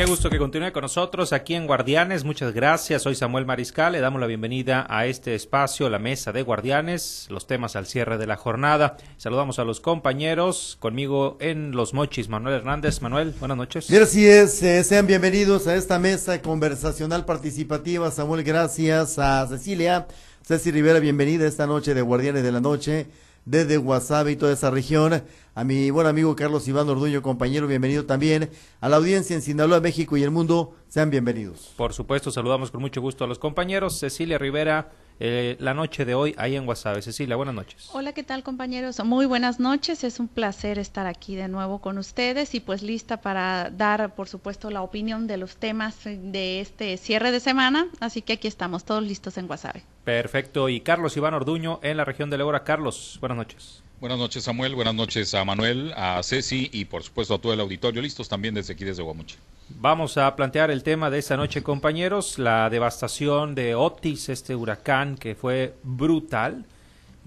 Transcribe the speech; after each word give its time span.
Qué 0.00 0.06
gusto 0.06 0.30
que 0.30 0.38
continúe 0.38 0.72
con 0.72 0.80
nosotros 0.80 1.34
aquí 1.34 1.54
en 1.54 1.66
Guardianes. 1.66 2.24
Muchas 2.24 2.54
gracias. 2.54 3.02
Soy 3.02 3.14
Samuel 3.14 3.44
Mariscal. 3.44 3.92
Le 3.92 4.00
damos 4.00 4.18
la 4.18 4.26
bienvenida 4.26 4.86
a 4.88 5.04
este 5.04 5.34
espacio, 5.34 5.90
la 5.90 5.98
mesa 5.98 6.32
de 6.32 6.40
Guardianes, 6.40 7.26
los 7.28 7.46
temas 7.46 7.76
al 7.76 7.84
cierre 7.84 8.16
de 8.16 8.26
la 8.26 8.38
jornada. 8.38 8.96
Saludamos 9.18 9.58
a 9.58 9.64
los 9.64 9.82
compañeros. 9.82 10.78
Conmigo 10.80 11.36
en 11.38 11.72
Los 11.72 11.92
Mochis, 11.92 12.30
Manuel 12.30 12.54
Hernández. 12.54 13.02
Manuel, 13.02 13.34
buenas 13.38 13.58
noches. 13.58 13.90
Es. 13.90 14.62
Eh, 14.62 14.84
sean 14.84 15.06
bienvenidos 15.06 15.66
a 15.66 15.74
esta 15.74 15.98
mesa 15.98 16.40
conversacional 16.40 17.26
participativa. 17.26 18.10
Samuel, 18.10 18.42
gracias. 18.42 19.18
A 19.18 19.46
Cecilia. 19.48 20.06
Ceci 20.42 20.70
Rivera, 20.70 20.98
bienvenida 21.00 21.46
esta 21.46 21.66
noche 21.66 21.92
de 21.92 22.00
Guardianes 22.00 22.42
de 22.42 22.52
la 22.52 22.62
Noche 22.62 23.06
desde 23.44 23.76
Guasave 23.76 24.32
y 24.32 24.36
toda 24.36 24.52
esa 24.52 24.70
región. 24.70 25.22
A 25.54 25.64
mi 25.64 25.90
buen 25.90 26.06
amigo 26.06 26.36
Carlos 26.36 26.66
Iván 26.68 26.88
Orduño, 26.88 27.22
compañero, 27.22 27.66
bienvenido 27.66 28.06
también. 28.06 28.50
A 28.80 28.88
la 28.88 28.96
audiencia 28.96 29.34
en 29.34 29.42
Sinaloa, 29.42 29.80
México 29.80 30.16
y 30.16 30.22
el 30.22 30.30
mundo, 30.30 30.76
sean 30.88 31.10
bienvenidos. 31.10 31.72
Por 31.76 31.92
supuesto, 31.92 32.30
saludamos 32.30 32.70
con 32.70 32.80
mucho 32.80 33.00
gusto 33.00 33.24
a 33.24 33.26
los 33.26 33.38
compañeros. 33.38 33.98
Cecilia 33.98 34.38
Rivera, 34.38 34.92
eh, 35.18 35.56
la 35.58 35.74
noche 35.74 36.04
de 36.04 36.14
hoy 36.14 36.34
ahí 36.38 36.56
en 36.56 36.64
Guasave. 36.64 37.02
Cecilia, 37.02 37.36
buenas 37.36 37.54
noches. 37.54 37.90
Hola, 37.92 38.12
¿qué 38.12 38.22
tal 38.22 38.42
compañeros? 38.42 39.04
Muy 39.04 39.26
buenas 39.26 39.60
noches. 39.60 40.04
Es 40.04 40.20
un 40.20 40.28
placer 40.28 40.78
estar 40.78 41.06
aquí 41.06 41.34
de 41.34 41.48
nuevo 41.48 41.80
con 41.80 41.98
ustedes 41.98 42.54
y 42.54 42.60
pues 42.60 42.82
lista 42.82 43.20
para 43.20 43.70
dar, 43.70 44.14
por 44.14 44.28
supuesto, 44.28 44.70
la 44.70 44.82
opinión 44.82 45.26
de 45.26 45.36
los 45.36 45.56
temas 45.56 46.04
de 46.04 46.60
este 46.60 46.96
cierre 46.96 47.32
de 47.32 47.40
semana. 47.40 47.88
Así 47.98 48.22
que 48.22 48.34
aquí 48.34 48.48
estamos, 48.48 48.84
todos 48.84 49.02
listos 49.02 49.36
en 49.36 49.46
Guasave. 49.46 49.84
Perfecto. 50.04 50.68
Y 50.68 50.80
Carlos 50.80 51.16
Iván 51.16 51.34
Orduño 51.34 51.80
en 51.82 51.96
la 51.96 52.04
región 52.04 52.30
de 52.30 52.38
Legora. 52.38 52.64
Carlos, 52.64 53.18
buenas 53.20 53.36
noches. 53.38 53.82
Buenas 54.00 54.18
noches, 54.18 54.44
Samuel. 54.44 54.74
Buenas 54.74 54.94
noches 54.94 55.34
a 55.34 55.44
Manuel, 55.44 55.92
a 55.94 56.22
Ceci 56.22 56.70
y, 56.72 56.86
por 56.86 57.02
supuesto, 57.02 57.34
a 57.34 57.38
todo 57.38 57.52
el 57.52 57.60
auditorio. 57.60 58.00
Listos 58.00 58.30
también 58.30 58.54
desde 58.54 58.72
aquí, 58.72 58.82
desde 58.82 59.02
Guamuchi. 59.02 59.36
Vamos 59.78 60.16
a 60.16 60.34
plantear 60.34 60.70
el 60.70 60.82
tema 60.82 61.10
de 61.10 61.18
esta 61.18 61.36
noche, 61.36 61.62
compañeros, 61.62 62.38
la 62.38 62.70
devastación 62.70 63.54
de 63.54 63.74
Otis, 63.74 64.30
este 64.30 64.56
huracán 64.56 65.16
que 65.16 65.34
fue 65.34 65.74
brutal, 65.82 66.64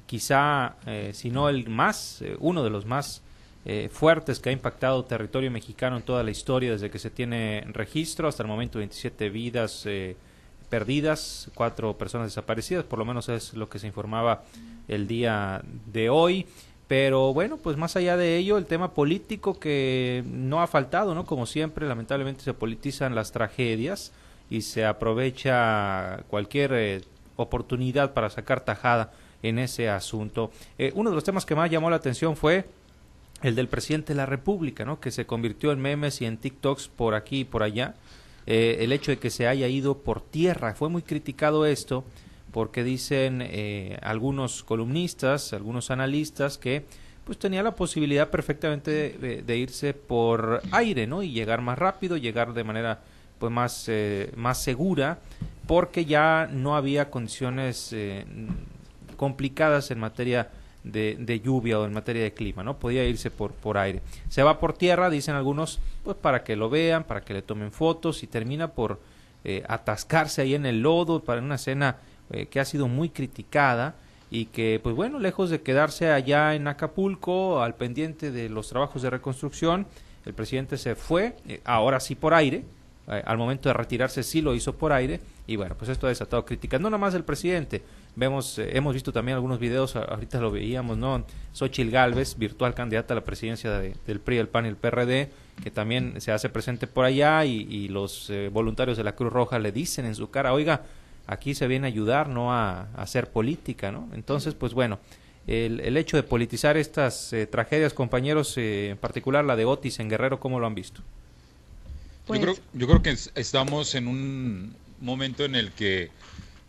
quizá, 0.08 0.76
eh, 0.88 1.12
si 1.14 1.30
no 1.30 1.48
el 1.48 1.70
más, 1.70 2.24
eh, 2.24 2.36
uno 2.40 2.64
de 2.64 2.72
los 2.72 2.86
más 2.86 3.22
eh, 3.66 3.90
fuertes 3.92 4.40
que 4.40 4.50
ha 4.50 4.52
impactado 4.52 5.06
territorio 5.06 5.52
mexicano 5.52 5.98
en 5.98 6.04
toda 6.04 6.24
la 6.24 6.32
historia 6.32 6.72
desde 6.72 6.90
que 6.90 7.00
se 7.00 7.12
tiene 7.12 7.64
registro, 7.68 8.28
hasta 8.28 8.44
el 8.44 8.50
momento 8.50 8.80
27 8.80 9.30
vidas 9.30 9.86
perdidas, 10.74 11.52
cuatro 11.54 11.96
personas 12.00 12.30
desaparecidas, 12.30 12.84
por 12.84 12.98
lo 12.98 13.06
menos 13.06 13.30
es 13.30 13.54
lo 13.54 13.70
que 13.70 13.78
se 13.78 13.86
informaba 13.86 14.42
el 14.88 15.08
día 15.08 15.62
de 15.86 16.10
hoy. 16.10 16.48
Pero 16.88 17.32
bueno, 17.32 17.58
pues 17.58 17.78
más 17.78 17.96
allá 17.96 18.18
de 18.18 18.38
ello, 18.38 18.58
el 18.58 18.66
tema 18.66 18.96
político 18.96 19.60
que 19.60 20.24
no 20.26 20.64
ha 20.64 20.66
faltado, 20.68 21.14
¿no? 21.14 21.28
Como 21.28 21.46
siempre, 21.46 21.88
lamentablemente 21.88 22.44
se 22.44 22.56
politizan 22.56 23.14
las 23.14 23.32
tragedias 23.32 24.14
y 24.50 24.62
se 24.62 24.84
aprovecha 24.84 26.24
cualquier 26.28 26.74
eh, 26.74 27.02
oportunidad 27.36 28.14
para 28.14 28.32
sacar 28.32 28.62
tajada 28.62 29.12
en 29.44 29.60
ese 29.60 29.90
asunto. 29.90 30.50
Eh, 30.80 30.92
uno 30.96 31.12
de 31.12 31.16
los 31.16 31.24
temas 31.24 31.46
que 31.46 31.54
más 31.54 31.70
llamó 31.70 31.92
la 31.92 31.98
atención 31.98 32.36
fue 32.36 32.66
el 33.44 33.54
del 33.54 33.68
presidente 33.68 34.14
de 34.14 34.18
la 34.18 34.26
República, 34.26 34.86
¿no? 34.86 35.00
Que 35.00 35.12
se 35.12 35.28
convirtió 35.28 35.72
en 35.72 35.80
memes 35.80 36.20
y 36.22 36.26
en 36.26 36.38
TikToks 36.38 36.88
por 36.88 37.14
aquí 37.14 37.42
y 37.42 37.46
por 37.46 37.62
allá 37.62 37.94
eh, 38.46 38.78
el 38.82 38.92
hecho 38.92 39.12
de 39.12 39.18
que 39.18 39.30
se 39.30 39.48
haya 39.48 39.68
ido 39.68 40.00
por 40.00 40.22
tierra. 40.22 40.74
Fue 40.76 40.90
muy 40.90 41.02
criticado 41.02 41.66
esto 41.66 42.04
porque 42.52 42.84
dicen 42.84 43.42
eh, 43.42 43.98
algunos 44.02 44.64
columnistas, 44.64 45.54
algunos 45.54 45.92
analistas 45.92 46.58
que 46.58 46.86
pues 47.24 47.40
tenía 47.40 47.64
la 47.64 47.76
posibilidad 47.76 48.30
perfectamente 48.30 49.42
de, 49.46 49.58
irse 49.58 49.94
por 49.94 50.62
aire, 50.72 51.08
¿no? 51.08 51.24
Y 51.24 51.32
llegar 51.32 51.62
más 51.62 51.80
rápido, 51.80 52.18
llegar 52.18 52.54
de 52.54 52.66
manera 52.66 53.02
pues 53.40 53.52
más, 53.52 53.86
eh, 53.88 54.32
más 54.36 54.62
segura, 54.62 55.20
porque 55.66 56.04
ya 56.04 56.50
no 56.52 56.76
había 56.76 57.10
condiciones 57.10 57.96
complicadas 59.16 59.90
en 59.90 60.00
materia 60.00 60.52
de, 60.84 61.42
lluvia 61.44 61.80
o 61.80 61.86
en 61.86 61.94
materia 61.94 62.24
de 62.24 62.34
clima, 62.34 62.64
¿no? 62.64 62.78
Podía 62.78 63.06
irse 63.06 63.32
por, 63.32 63.52
por 63.52 63.78
aire. 63.78 64.02
Se 64.30 64.44
va 64.44 64.60
por 64.60 64.74
tierra, 64.74 65.10
dicen 65.10 65.36
algunos, 65.36 65.80
pues 66.04 66.18
para 66.18 66.44
que 66.44 66.56
lo 66.56 66.70
vean, 66.70 67.04
para 67.04 67.22
que 67.22 67.34
le 67.34 67.42
tomen 67.42 67.72
fotos 67.72 68.24
y 68.24 68.28
termina 68.28 68.70
por 68.70 69.00
eh, 69.46 69.64
atascarse 69.68 70.42
ahí 70.42 70.56
en 70.56 70.66
el 70.66 70.82
lodo 70.82 71.24
para 71.24 71.42
una 71.42 71.56
escena 71.56 71.98
eh, 72.32 72.48
que 72.48 72.60
ha 72.60 72.66
sido 72.66 72.88
muy 72.88 73.10
criticada 73.10 73.96
y 74.30 74.46
que, 74.46 74.80
pues 74.82 74.96
bueno, 74.96 75.20
lejos 75.20 75.50
de 75.50 75.62
quedarse 75.62 76.12
allá 76.12 76.56
en 76.56 76.68
Acapulco 76.68 77.62
al 77.62 77.76
pendiente 77.76 78.32
de 78.32 78.50
los 78.50 78.70
trabajos 78.70 79.02
de 79.02 79.10
reconstrucción, 79.10 79.86
el 80.26 80.34
presidente 80.34 80.78
se 80.78 80.96
fue, 80.96 81.36
eh, 81.48 81.62
ahora 81.66 82.00
sí 82.00 82.16
por 82.16 82.34
aire, 82.34 82.64
al 83.06 83.38
momento 83.38 83.68
de 83.68 83.74
retirarse 83.74 84.24
sí 84.24 84.42
lo 84.42 84.56
hizo 84.56 84.78
por 84.78 84.94
aire 84.94 85.20
y 85.46 85.58
bueno, 85.58 85.76
pues 85.78 85.90
esto 85.90 86.08
ha 86.08 86.10
desatado 86.10 86.46
críticas, 86.46 86.80
no 86.80 86.90
nada 86.90 86.98
más 86.98 87.12
del 87.12 87.26
presidente, 87.26 87.82
Vemos, 88.16 88.60
eh, 88.60 88.70
hemos 88.74 88.94
visto 88.94 89.12
también 89.12 89.36
algunos 89.36 89.60
videos, 89.60 89.96
ahorita 89.96 90.40
lo 90.40 90.52
veíamos, 90.52 90.98
¿no? 90.98 91.26
Xochil 91.52 91.90
Gálvez, 91.90 92.38
virtual 92.38 92.76
candidata 92.76 93.14
a 93.14 93.16
la 93.16 93.24
presidencia 93.24 93.72
del 93.72 94.20
PRI, 94.20 94.38
el 94.38 94.48
PAN 94.48 94.66
y 94.66 94.70
el 94.70 94.76
PRD, 94.76 95.30
que 95.64 95.72
también 95.72 96.22
se 96.22 96.32
hace 96.32 96.50
presente 96.50 96.86
por 96.86 97.06
allá 97.06 97.44
y, 97.46 97.88
los 97.88 98.30
eh, 98.30 98.50
voluntarios 98.52 98.98
de 98.98 99.04
la 99.04 99.16
Cruz 99.16 99.34
Roja 99.34 99.58
le 99.58 99.72
dicen 99.72 100.06
en 100.06 100.16
su 100.16 100.30
cara, 100.30 100.54
oiga, 100.54 100.84
aquí 101.26 101.56
se 101.56 101.68
viene 101.68 101.88
a 101.88 101.90
ayudar, 101.90 102.30
no 102.30 102.54
a, 102.54 102.84
hacer 102.96 103.32
política, 103.32 103.92
¿no? 103.92 104.08
Entonces, 104.14 104.54
pues 104.54 104.74
bueno, 104.74 105.00
el, 105.48 105.80
el 105.80 105.98
hecho 105.98 106.16
de 106.16 106.24
politizar 106.24 106.78
estas 106.78 107.34
eh, 107.34 107.48
tragedias, 107.48 107.94
compañeros, 107.94 108.56
en 108.58 108.98
particular 108.98 109.44
la 109.44 109.56
de 109.56 109.66
Otis 109.66 110.00
en 110.00 110.10
Guerrero, 110.10 110.40
¿cómo 110.40 110.60
lo 110.60 110.68
han 110.68 110.76
visto? 110.76 111.02
Yo, 112.28 112.40
creo, 112.40 112.56
yo 112.74 112.88
creo 112.88 113.02
que 113.02 113.18
estamos 113.36 113.96
en 113.96 114.08
un 114.08 114.76
momento 115.02 115.44
en 115.44 115.56
el 115.56 115.72
que 115.72 116.10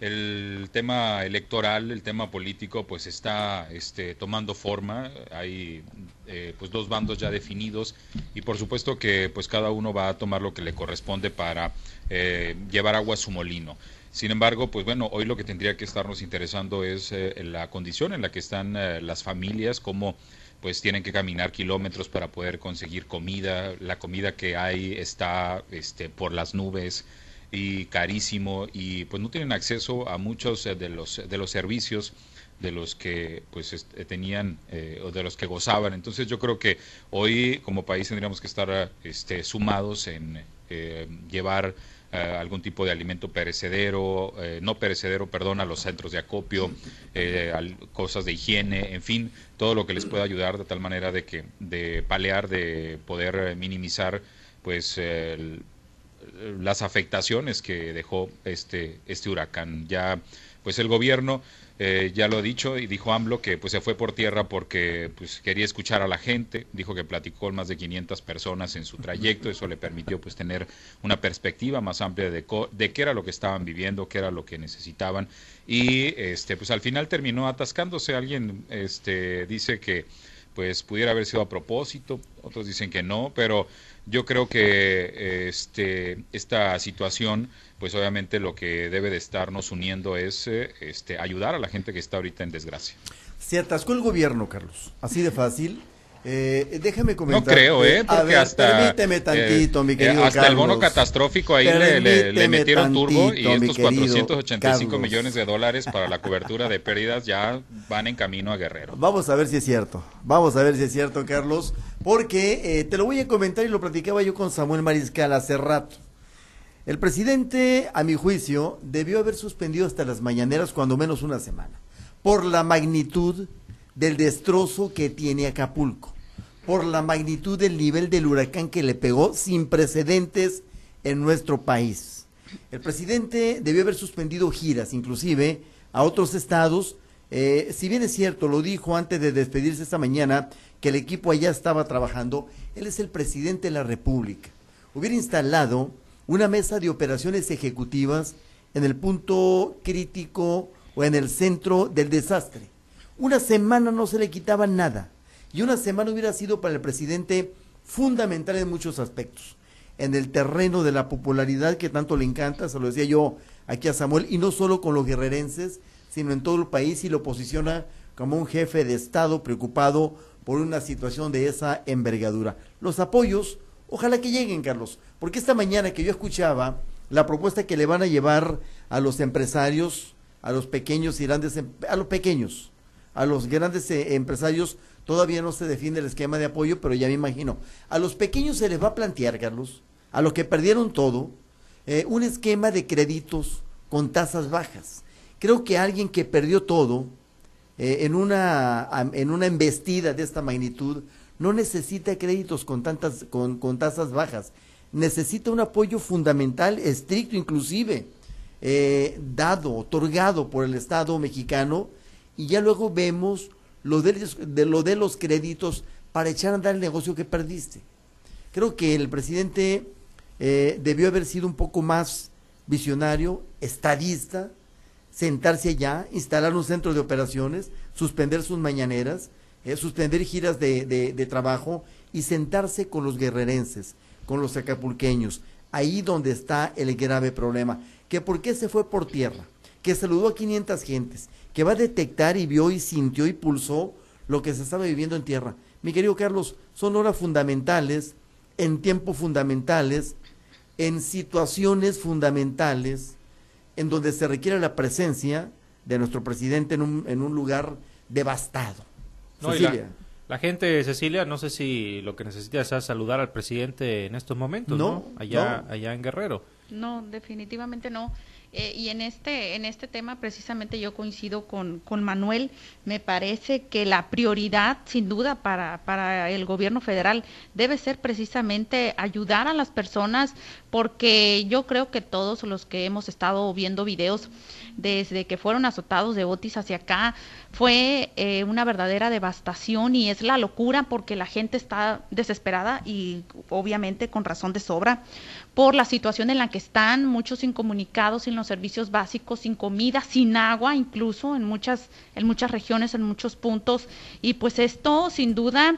el 0.04 0.68
tema 0.70 1.24
electoral, 1.24 1.90
el 1.90 2.02
tema 2.02 2.30
político, 2.30 2.86
pues 2.86 3.06
está 3.06 3.66
este, 3.72 4.14
tomando 4.14 4.54
forma. 4.54 5.10
Hay 5.30 5.82
eh, 6.26 6.54
pues 6.58 6.70
dos 6.70 6.90
bandos 6.90 7.16
ya 7.16 7.30
definidos 7.30 7.94
y 8.34 8.42
por 8.42 8.58
supuesto 8.58 8.98
que 8.98 9.30
pues 9.30 9.48
cada 9.48 9.70
uno 9.70 9.94
va 9.94 10.08
a 10.08 10.18
tomar 10.18 10.42
lo 10.42 10.52
que 10.52 10.60
le 10.60 10.74
corresponde 10.74 11.30
para 11.30 11.72
eh, 12.10 12.54
llevar 12.70 12.96
agua 12.96 13.14
a 13.14 13.16
su 13.16 13.30
molino. 13.30 13.78
Sin 14.12 14.30
embargo, 14.30 14.70
pues 14.70 14.84
bueno, 14.84 15.08
hoy 15.10 15.24
lo 15.24 15.36
que 15.36 15.44
tendría 15.44 15.76
que 15.78 15.84
estarnos 15.84 16.20
interesando 16.20 16.84
es 16.84 17.10
eh, 17.10 17.42
la 17.42 17.70
condición 17.70 18.12
en 18.12 18.20
la 18.20 18.30
que 18.30 18.40
están 18.40 18.74
las 18.74 19.22
familias, 19.22 19.80
cómo 19.80 20.16
pues 20.60 20.82
tienen 20.82 21.02
que 21.02 21.12
caminar 21.12 21.50
kilómetros 21.50 22.08
para 22.08 22.28
poder 22.28 22.58
conseguir 22.58 23.06
comida, 23.06 23.74
la 23.80 23.98
comida 23.98 24.36
que 24.36 24.56
hay 24.56 24.92
está 24.92 25.62
este, 25.70 26.08
por 26.08 26.32
las 26.32 26.54
nubes, 26.54 27.04
y 27.54 27.86
carísimo 27.86 28.66
y 28.72 29.04
pues 29.04 29.22
no 29.22 29.30
tienen 29.30 29.52
acceso 29.52 30.08
a 30.08 30.18
muchos 30.18 30.66
eh, 30.66 30.74
de 30.74 30.88
los 30.88 31.22
de 31.28 31.38
los 31.38 31.50
servicios 31.50 32.12
de 32.58 32.72
los 32.72 32.96
que 32.96 33.42
pues 33.50 33.86
tenían 34.08 34.58
eh, 34.70 35.00
o 35.04 35.10
de 35.10 35.22
los 35.22 35.36
que 35.36 35.46
gozaban. 35.46 35.92
Entonces 35.92 36.26
yo 36.26 36.38
creo 36.38 36.58
que 36.58 36.78
hoy 37.10 37.60
como 37.64 37.84
país 37.84 38.08
tendríamos 38.08 38.40
que 38.40 38.46
estar 38.46 38.90
este, 39.02 39.44
sumados 39.44 40.06
en 40.08 40.42
eh, 40.70 41.06
llevar 41.30 41.74
algún 42.12 42.62
tipo 42.62 42.84
de 42.84 42.92
alimento 42.92 43.32
perecedero, 43.32 44.34
no 44.60 44.78
perecedero, 44.78 45.26
perdón, 45.26 45.58
a 45.58 45.64
los 45.64 45.80
centros 45.80 46.12
de 46.12 46.18
acopio, 46.18 46.70
cosas 47.92 48.24
de 48.24 48.34
higiene, 48.34 48.94
en 48.94 49.02
fin, 49.02 49.32
todo 49.56 49.74
lo 49.74 49.84
que 49.84 49.94
les 49.94 50.06
pueda 50.06 50.22
ayudar 50.22 50.56
de 50.56 50.64
tal 50.64 50.78
manera 50.78 51.10
de 51.10 51.24
que, 51.24 51.42
de 51.58 52.04
palear, 52.06 52.46
de 52.48 53.00
poder 53.04 53.56
minimizar, 53.56 54.22
pues, 54.62 54.96
el, 54.96 55.64
las 56.60 56.82
afectaciones 56.82 57.62
que 57.62 57.92
dejó 57.92 58.30
este, 58.44 58.98
este 59.06 59.30
huracán. 59.30 59.86
Ya, 59.88 60.20
pues 60.62 60.78
el 60.78 60.88
gobierno 60.88 61.42
eh, 61.78 62.12
ya 62.14 62.28
lo 62.28 62.38
ha 62.38 62.42
dicho 62.42 62.78
y 62.78 62.86
dijo 62.86 63.12
AMLO 63.12 63.42
que 63.42 63.58
pues 63.58 63.72
se 63.72 63.80
fue 63.80 63.96
por 63.96 64.12
tierra 64.12 64.48
porque 64.48 65.10
pues 65.16 65.40
quería 65.40 65.64
escuchar 65.64 66.02
a 66.02 66.08
la 66.08 66.18
gente, 66.18 66.66
dijo 66.72 66.94
que 66.94 67.02
platicó 67.02 67.40
con 67.40 67.56
más 67.56 67.66
de 67.66 67.76
500 67.76 68.22
personas 68.22 68.76
en 68.76 68.84
su 68.84 68.98
trayecto, 68.98 69.50
eso 69.50 69.66
le 69.66 69.76
permitió 69.76 70.20
pues 70.20 70.36
tener 70.36 70.68
una 71.02 71.20
perspectiva 71.20 71.80
más 71.80 72.00
amplia 72.00 72.30
de, 72.30 72.44
de 72.70 72.92
qué 72.92 73.02
era 73.02 73.12
lo 73.12 73.24
que 73.24 73.30
estaban 73.30 73.64
viviendo, 73.64 74.08
qué 74.08 74.18
era 74.18 74.30
lo 74.30 74.44
que 74.44 74.56
necesitaban. 74.56 75.28
Y 75.66 76.14
este 76.16 76.56
pues 76.56 76.70
al 76.70 76.80
final 76.80 77.08
terminó 77.08 77.48
atascándose, 77.48 78.14
alguien 78.14 78.64
este 78.70 79.46
dice 79.46 79.80
que 79.80 80.06
pues 80.54 80.84
pudiera 80.84 81.10
haber 81.10 81.26
sido 81.26 81.42
a 81.42 81.48
propósito, 81.48 82.20
otros 82.42 82.68
dicen 82.68 82.88
que 82.88 83.02
no, 83.02 83.32
pero 83.34 83.66
yo 84.06 84.24
creo 84.24 84.48
que 84.48 85.48
este, 85.48 86.24
esta 86.32 86.78
situación, 86.78 87.48
pues 87.78 87.94
obviamente 87.94 88.40
lo 88.40 88.54
que 88.54 88.90
debe 88.90 89.10
de 89.10 89.16
estarnos 89.16 89.72
uniendo 89.72 90.16
es 90.16 90.46
eh, 90.46 90.70
este, 90.80 91.18
ayudar 91.18 91.54
a 91.54 91.58
la 91.58 91.68
gente 91.68 91.92
que 91.92 91.98
está 91.98 92.18
ahorita 92.18 92.44
en 92.44 92.50
desgracia. 92.50 92.96
Se 93.38 93.58
atascó 93.58 93.92
el 93.92 94.00
gobierno, 94.00 94.48
Carlos, 94.48 94.92
así 95.00 95.22
de 95.22 95.30
fácil. 95.30 95.82
Eh, 96.26 96.80
déjeme 96.82 97.14
comentar. 97.16 97.46
No 97.46 97.52
creo, 97.52 97.84
¿eh? 97.84 98.02
Porque 98.02 98.34
hasta. 98.34 98.78
Permíteme 98.78 99.20
tantito, 99.20 99.84
mi 99.84 99.92
eh, 99.92 99.96
querido 99.98 100.24
Hasta 100.24 100.46
el 100.46 100.56
bono 100.56 100.78
catastrófico 100.78 101.54
ahí 101.54 101.66
le, 101.66 102.48
metieron 102.48 102.94
turbo 102.94 103.34
y 103.34 103.46
estos 103.46 103.76
485 103.76 104.98
millones 104.98 105.34
de 105.34 105.44
dólares 105.44 105.84
para 105.92 106.08
la 106.08 106.22
cobertura 106.22 106.68
de 106.70 106.80
pérdidas 106.80 107.26
ya 107.26 107.60
van 107.90 108.06
en 108.06 108.16
camino 108.16 108.52
a 108.52 108.56
Guerrero. 108.56 108.94
Vamos 108.96 109.28
a 109.28 109.34
ver 109.34 109.48
si 109.48 109.56
es 109.56 109.64
cierto. 109.64 110.02
Vamos 110.22 110.56
a 110.56 110.62
ver 110.62 110.76
si 110.76 110.84
es 110.84 110.92
cierto, 110.92 111.26
Carlos. 111.26 111.74
Porque 112.04 112.78
eh, 112.78 112.84
te 112.84 112.98
lo 112.98 113.06
voy 113.06 113.18
a 113.18 113.26
comentar 113.26 113.64
y 113.64 113.68
lo 113.68 113.80
platicaba 113.80 114.22
yo 114.22 114.34
con 114.34 114.50
Samuel 114.50 114.82
Mariscal 114.82 115.32
hace 115.32 115.56
rato. 115.56 115.96
El 116.84 116.98
presidente, 116.98 117.90
a 117.94 118.04
mi 118.04 118.14
juicio, 118.14 118.78
debió 118.82 119.20
haber 119.20 119.34
suspendido 119.34 119.86
hasta 119.86 120.04
las 120.04 120.20
mañaneras 120.20 120.74
cuando 120.74 120.98
menos 120.98 121.22
una 121.22 121.40
semana, 121.40 121.80
por 122.22 122.44
la 122.44 122.62
magnitud 122.62 123.48
del 123.94 124.18
destrozo 124.18 124.92
que 124.92 125.08
tiene 125.08 125.46
Acapulco, 125.46 126.12
por 126.66 126.84
la 126.84 127.00
magnitud 127.00 127.58
del 127.58 127.78
nivel 127.78 128.10
del 128.10 128.26
huracán 128.26 128.68
que 128.68 128.82
le 128.82 128.94
pegó 128.94 129.32
sin 129.32 129.66
precedentes 129.66 130.62
en 131.04 131.22
nuestro 131.22 131.62
país. 131.62 132.26
El 132.70 132.80
presidente 132.80 133.60
debió 133.62 133.80
haber 133.80 133.94
suspendido 133.94 134.50
giras, 134.50 134.92
inclusive 134.92 135.62
a 135.94 136.02
otros 136.02 136.34
estados. 136.34 136.96
Eh, 137.30 137.74
si 137.74 137.88
bien 137.88 138.02
es 138.02 138.12
cierto, 138.12 138.46
lo 138.46 138.60
dijo 138.60 138.94
antes 138.94 139.22
de 139.22 139.32
despedirse 139.32 139.82
esta 139.82 139.96
mañana, 139.96 140.50
que 140.84 140.90
el 140.90 140.96
equipo 140.96 141.30
allá 141.30 141.48
estaba 141.48 141.86
trabajando, 141.86 142.46
él 142.74 142.86
es 142.86 143.00
el 143.00 143.08
presidente 143.08 143.68
de 143.68 143.70
la 143.70 143.84
República. 143.84 144.50
Hubiera 144.94 145.14
instalado 145.14 145.90
una 146.26 146.46
mesa 146.46 146.78
de 146.78 146.90
operaciones 146.90 147.50
ejecutivas 147.50 148.34
en 148.74 148.84
el 148.84 148.94
punto 148.94 149.78
crítico 149.82 150.68
o 150.94 151.02
en 151.02 151.14
el 151.14 151.30
centro 151.30 151.86
del 151.86 152.10
desastre. 152.10 152.68
Una 153.16 153.40
semana 153.40 153.92
no 153.92 154.06
se 154.06 154.18
le 154.18 154.28
quitaba 154.28 154.66
nada 154.66 155.08
y 155.54 155.62
una 155.62 155.78
semana 155.78 156.10
hubiera 156.10 156.34
sido 156.34 156.60
para 156.60 156.74
el 156.74 156.82
presidente 156.82 157.54
fundamental 157.82 158.56
en 158.56 158.68
muchos 158.68 158.98
aspectos. 158.98 159.56
En 159.96 160.14
el 160.14 160.28
terreno 160.28 160.82
de 160.82 160.92
la 160.92 161.08
popularidad 161.08 161.78
que 161.78 161.88
tanto 161.88 162.14
le 162.18 162.26
encanta, 162.26 162.68
se 162.68 162.78
lo 162.78 162.88
decía 162.88 163.04
yo 163.04 163.38
aquí 163.66 163.88
a 163.88 163.94
Samuel, 163.94 164.26
y 164.28 164.36
no 164.36 164.50
solo 164.50 164.82
con 164.82 164.92
los 164.92 165.06
guerrerenses, 165.06 165.80
sino 166.10 166.30
en 166.30 166.42
todo 166.42 166.56
el 166.56 166.66
país 166.66 167.04
y 167.04 167.08
lo 167.08 167.22
posiciona 167.22 167.86
como 168.16 168.36
un 168.36 168.46
jefe 168.46 168.84
de 168.84 168.94
Estado 168.94 169.42
preocupado 169.42 170.14
por 170.44 170.60
una 170.60 170.80
situación 170.80 171.32
de 171.32 171.48
esa 171.48 171.82
envergadura. 171.86 172.56
Los 172.80 173.00
apoyos, 173.00 173.58
ojalá 173.88 174.20
que 174.20 174.30
lleguen, 174.30 174.62
Carlos, 174.62 174.98
porque 175.18 175.38
esta 175.38 175.54
mañana 175.54 175.92
que 175.92 176.04
yo 176.04 176.10
escuchaba 176.10 176.80
la 177.10 177.26
propuesta 177.26 177.66
que 177.66 177.76
le 177.76 177.86
van 177.86 178.02
a 178.02 178.06
llevar 178.06 178.60
a 178.88 179.00
los 179.00 179.20
empresarios, 179.20 180.14
a 180.42 180.52
los 180.52 180.66
pequeños 180.66 181.20
y 181.20 181.26
grandes, 181.26 181.56
em, 181.56 181.68
a 181.88 181.96
los 181.96 182.06
pequeños, 182.06 182.70
a 183.14 183.26
los 183.26 183.46
grandes 183.46 183.90
eh, 183.90 184.14
empresarios, 184.14 184.76
todavía 185.04 185.42
no 185.42 185.52
se 185.52 185.66
define 185.66 185.98
el 185.98 186.06
esquema 186.06 186.38
de 186.38 186.46
apoyo, 186.46 186.80
pero 186.80 186.94
ya 186.94 187.06
me 187.06 187.14
imagino. 187.14 187.58
A 187.88 187.98
los 187.98 188.14
pequeños 188.14 188.58
se 188.58 188.68
les 188.68 188.82
va 188.82 188.88
a 188.88 188.94
plantear, 188.94 189.38
Carlos, 189.38 189.82
a 190.12 190.22
los 190.22 190.32
que 190.32 190.44
perdieron 190.44 190.92
todo, 190.92 191.30
eh, 191.86 192.04
un 192.08 192.22
esquema 192.22 192.70
de 192.70 192.86
créditos 192.86 193.62
con 193.90 194.10
tasas 194.10 194.50
bajas. 194.50 195.04
Creo 195.38 195.64
que 195.64 195.78
alguien 195.78 196.08
que 196.08 196.24
perdió 196.24 196.62
todo 196.62 197.06
eh, 197.78 197.98
en, 198.00 198.14
una, 198.14 198.88
en 199.12 199.30
una 199.30 199.46
embestida 199.46 200.12
de 200.12 200.22
esta 200.22 200.42
magnitud 200.42 201.02
no 201.38 201.52
necesita 201.52 202.16
créditos 202.16 202.64
con, 202.64 202.82
tantas, 202.82 203.24
con, 203.28 203.58
con 203.58 203.78
tasas 203.78 204.12
bajas, 204.12 204.52
necesita 204.92 205.50
un 205.50 205.60
apoyo 205.60 205.98
fundamental, 205.98 206.78
estricto 206.78 207.36
inclusive, 207.36 208.06
eh, 208.60 209.20
dado, 209.34 209.74
otorgado 209.74 210.48
por 210.48 210.64
el 210.64 210.74
Estado 210.74 211.18
mexicano, 211.18 211.88
y 212.36 212.46
ya 212.46 212.60
luego 212.60 212.90
vemos 212.90 213.50
lo 213.82 214.00
de, 214.02 214.64
lo 214.64 214.82
de 214.82 214.96
los 214.96 215.16
créditos 215.16 215.84
para 216.12 216.30
echar 216.30 216.52
a 216.52 216.54
andar 216.56 216.74
el 216.74 216.80
negocio 216.80 217.14
que 217.14 217.24
perdiste. 217.24 217.80
Creo 218.52 218.76
que 218.76 218.94
el 218.94 219.08
presidente 219.08 219.86
eh, 220.38 220.80
debió 220.82 221.08
haber 221.08 221.26
sido 221.26 221.46
un 221.46 221.54
poco 221.54 221.82
más 221.82 222.30
visionario, 222.66 223.42
estadista, 223.60 224.50
sentarse 225.14 225.70
allá, 225.70 226.08
instalar 226.12 226.56
un 226.56 226.64
centro 226.64 226.92
de 226.92 227.00
operaciones, 227.00 227.70
suspender 227.94 228.42
sus 228.42 228.58
mañaneras, 228.58 229.30
eh, 229.64 229.76
suspender 229.76 230.22
giras 230.24 230.58
de, 230.58 230.84
de, 230.84 231.26
trabajo 231.26 231.84
y 232.12 232.22
sentarse 232.22 232.88
con 232.88 233.04
los 233.04 233.16
guerrerenses, 233.16 233.94
con 234.26 234.40
los 234.40 234.56
acapulqueños, 234.56 235.40
ahí 235.70 236.02
donde 236.02 236.32
está 236.32 236.72
el 236.76 236.94
grave 236.96 237.30
problema. 237.30 237.80
Que 238.08 238.20
por 238.20 238.42
qué 238.42 238.54
se 238.54 238.68
fue 238.68 238.90
por 238.90 239.06
tierra, 239.06 239.46
que 239.82 239.94
saludó 239.94 240.28
a 240.28 240.34
500 240.34 240.82
gentes, 240.82 241.28
que 241.52 241.62
va 241.64 241.72
a 241.72 241.76
detectar 241.76 242.36
y 242.36 242.46
vio 242.46 242.70
y 242.72 242.80
sintió 242.80 243.26
y 243.26 243.32
pulsó 243.32 243.94
lo 244.26 244.42
que 244.42 244.52
se 244.52 244.62
estaba 244.62 244.84
viviendo 244.84 245.14
en 245.14 245.22
tierra. 245.22 245.54
Mi 245.82 245.92
querido 245.92 246.16
Carlos, 246.16 246.56
son 246.74 246.96
horas 246.96 247.16
fundamentales, 247.16 248.14
en 248.58 248.82
tiempos 248.82 249.16
fundamentales, 249.16 250.16
en 250.76 251.00
situaciones 251.00 252.00
fundamentales, 252.00 253.16
en 253.76 253.88
donde 253.88 254.12
se 254.12 254.28
requiere 254.28 254.58
la 254.60 254.76
presencia 254.76 255.50
de 255.84 255.98
nuestro 255.98 256.24
presidente 256.24 256.74
en 256.74 256.82
un, 256.82 257.04
en 257.08 257.22
un 257.22 257.34
lugar 257.34 257.76
devastado. 258.08 258.84
Cecilia. 259.40 259.88
La, 260.28 260.38
gente, 260.38 260.82
Cecilia, 260.84 261.24
no 261.24 261.36
sé 261.36 261.50
si 261.50 262.00
lo 262.00 262.16
que 262.16 262.24
necesita 262.24 262.60
es 262.60 262.68
saludar 262.84 263.20
al 263.20 263.32
presidente 263.32 264.06
en 264.06 264.14
estos 264.14 264.36
momentos, 264.36 264.78
¿no? 264.78 265.04
Allá, 265.16 265.64
allá 265.68 265.92
en 265.92 266.02
Guerrero. 266.02 266.42
No, 266.70 267.02
definitivamente 267.02 267.90
no. 267.90 268.12
Eh, 268.56 268.72
y 268.76 268.88
en 268.88 269.00
este, 269.00 269.56
en 269.56 269.64
este 269.64 269.88
tema 269.88 270.20
precisamente 270.20 270.78
yo 270.78 270.94
coincido 270.94 271.48
con, 271.48 271.80
con 271.80 272.04
Manuel. 272.04 272.52
Me 272.84 273.00
parece 273.00 273.62
que 273.62 273.84
la 273.84 274.10
prioridad, 274.10 274.78
sin 274.84 275.08
duda, 275.08 275.34
para, 275.42 275.82
para 275.84 276.30
el 276.30 276.44
gobierno 276.44 276.80
federal 276.80 277.24
debe 277.54 277.76
ser 277.78 278.00
precisamente 278.00 278.94
ayudar 278.96 279.48
a 279.48 279.54
las 279.54 279.70
personas, 279.70 280.34
porque 280.70 281.46
yo 281.48 281.66
creo 281.66 281.90
que 281.90 282.00
todos 282.00 282.44
los 282.44 282.64
que 282.64 282.84
hemos 282.84 283.08
estado 283.08 283.52
viendo 283.52 283.84
videos 283.84 284.30
desde 284.76 285.26
que 285.26 285.36
fueron 285.36 285.64
azotados 285.64 286.16
de 286.16 286.24
Otis 286.24 286.56
hacia 286.56 286.76
acá, 286.76 287.14
fue 287.52 288.12
eh, 288.16 288.44
una 288.44 288.64
verdadera 288.64 289.10
devastación 289.10 289.94
y 289.94 290.10
es 290.10 290.22
la 290.22 290.38
locura 290.38 290.84
porque 290.84 291.14
la 291.16 291.26
gente 291.26 291.56
está 291.56 292.02
desesperada 292.10 292.82
y 292.84 293.22
obviamente 293.48 294.10
con 294.10 294.24
razón 294.24 294.52
de 294.52 294.60
sobra 294.60 295.04
por 295.54 295.74
la 295.74 295.84
situación 295.84 296.30
en 296.30 296.38
la 296.38 296.48
que 296.48 296.58
están, 296.58 297.06
muchos 297.06 297.44
incomunicados, 297.44 298.24
sin 298.24 298.34
los 298.34 298.43
servicios 298.44 298.90
básicos, 298.90 299.40
sin 299.40 299.54
comida, 299.54 300.00
sin 300.00 300.36
agua, 300.36 300.74
incluso 300.76 301.36
en 301.36 301.44
muchas, 301.44 301.88
en 302.14 302.26
muchas 302.26 302.50
regiones, 302.50 302.94
en 302.94 303.02
muchos 303.02 303.36
puntos. 303.36 303.88
Y 304.22 304.34
pues 304.34 304.58
esto 304.58 305.10
sin 305.10 305.34
duda 305.34 305.76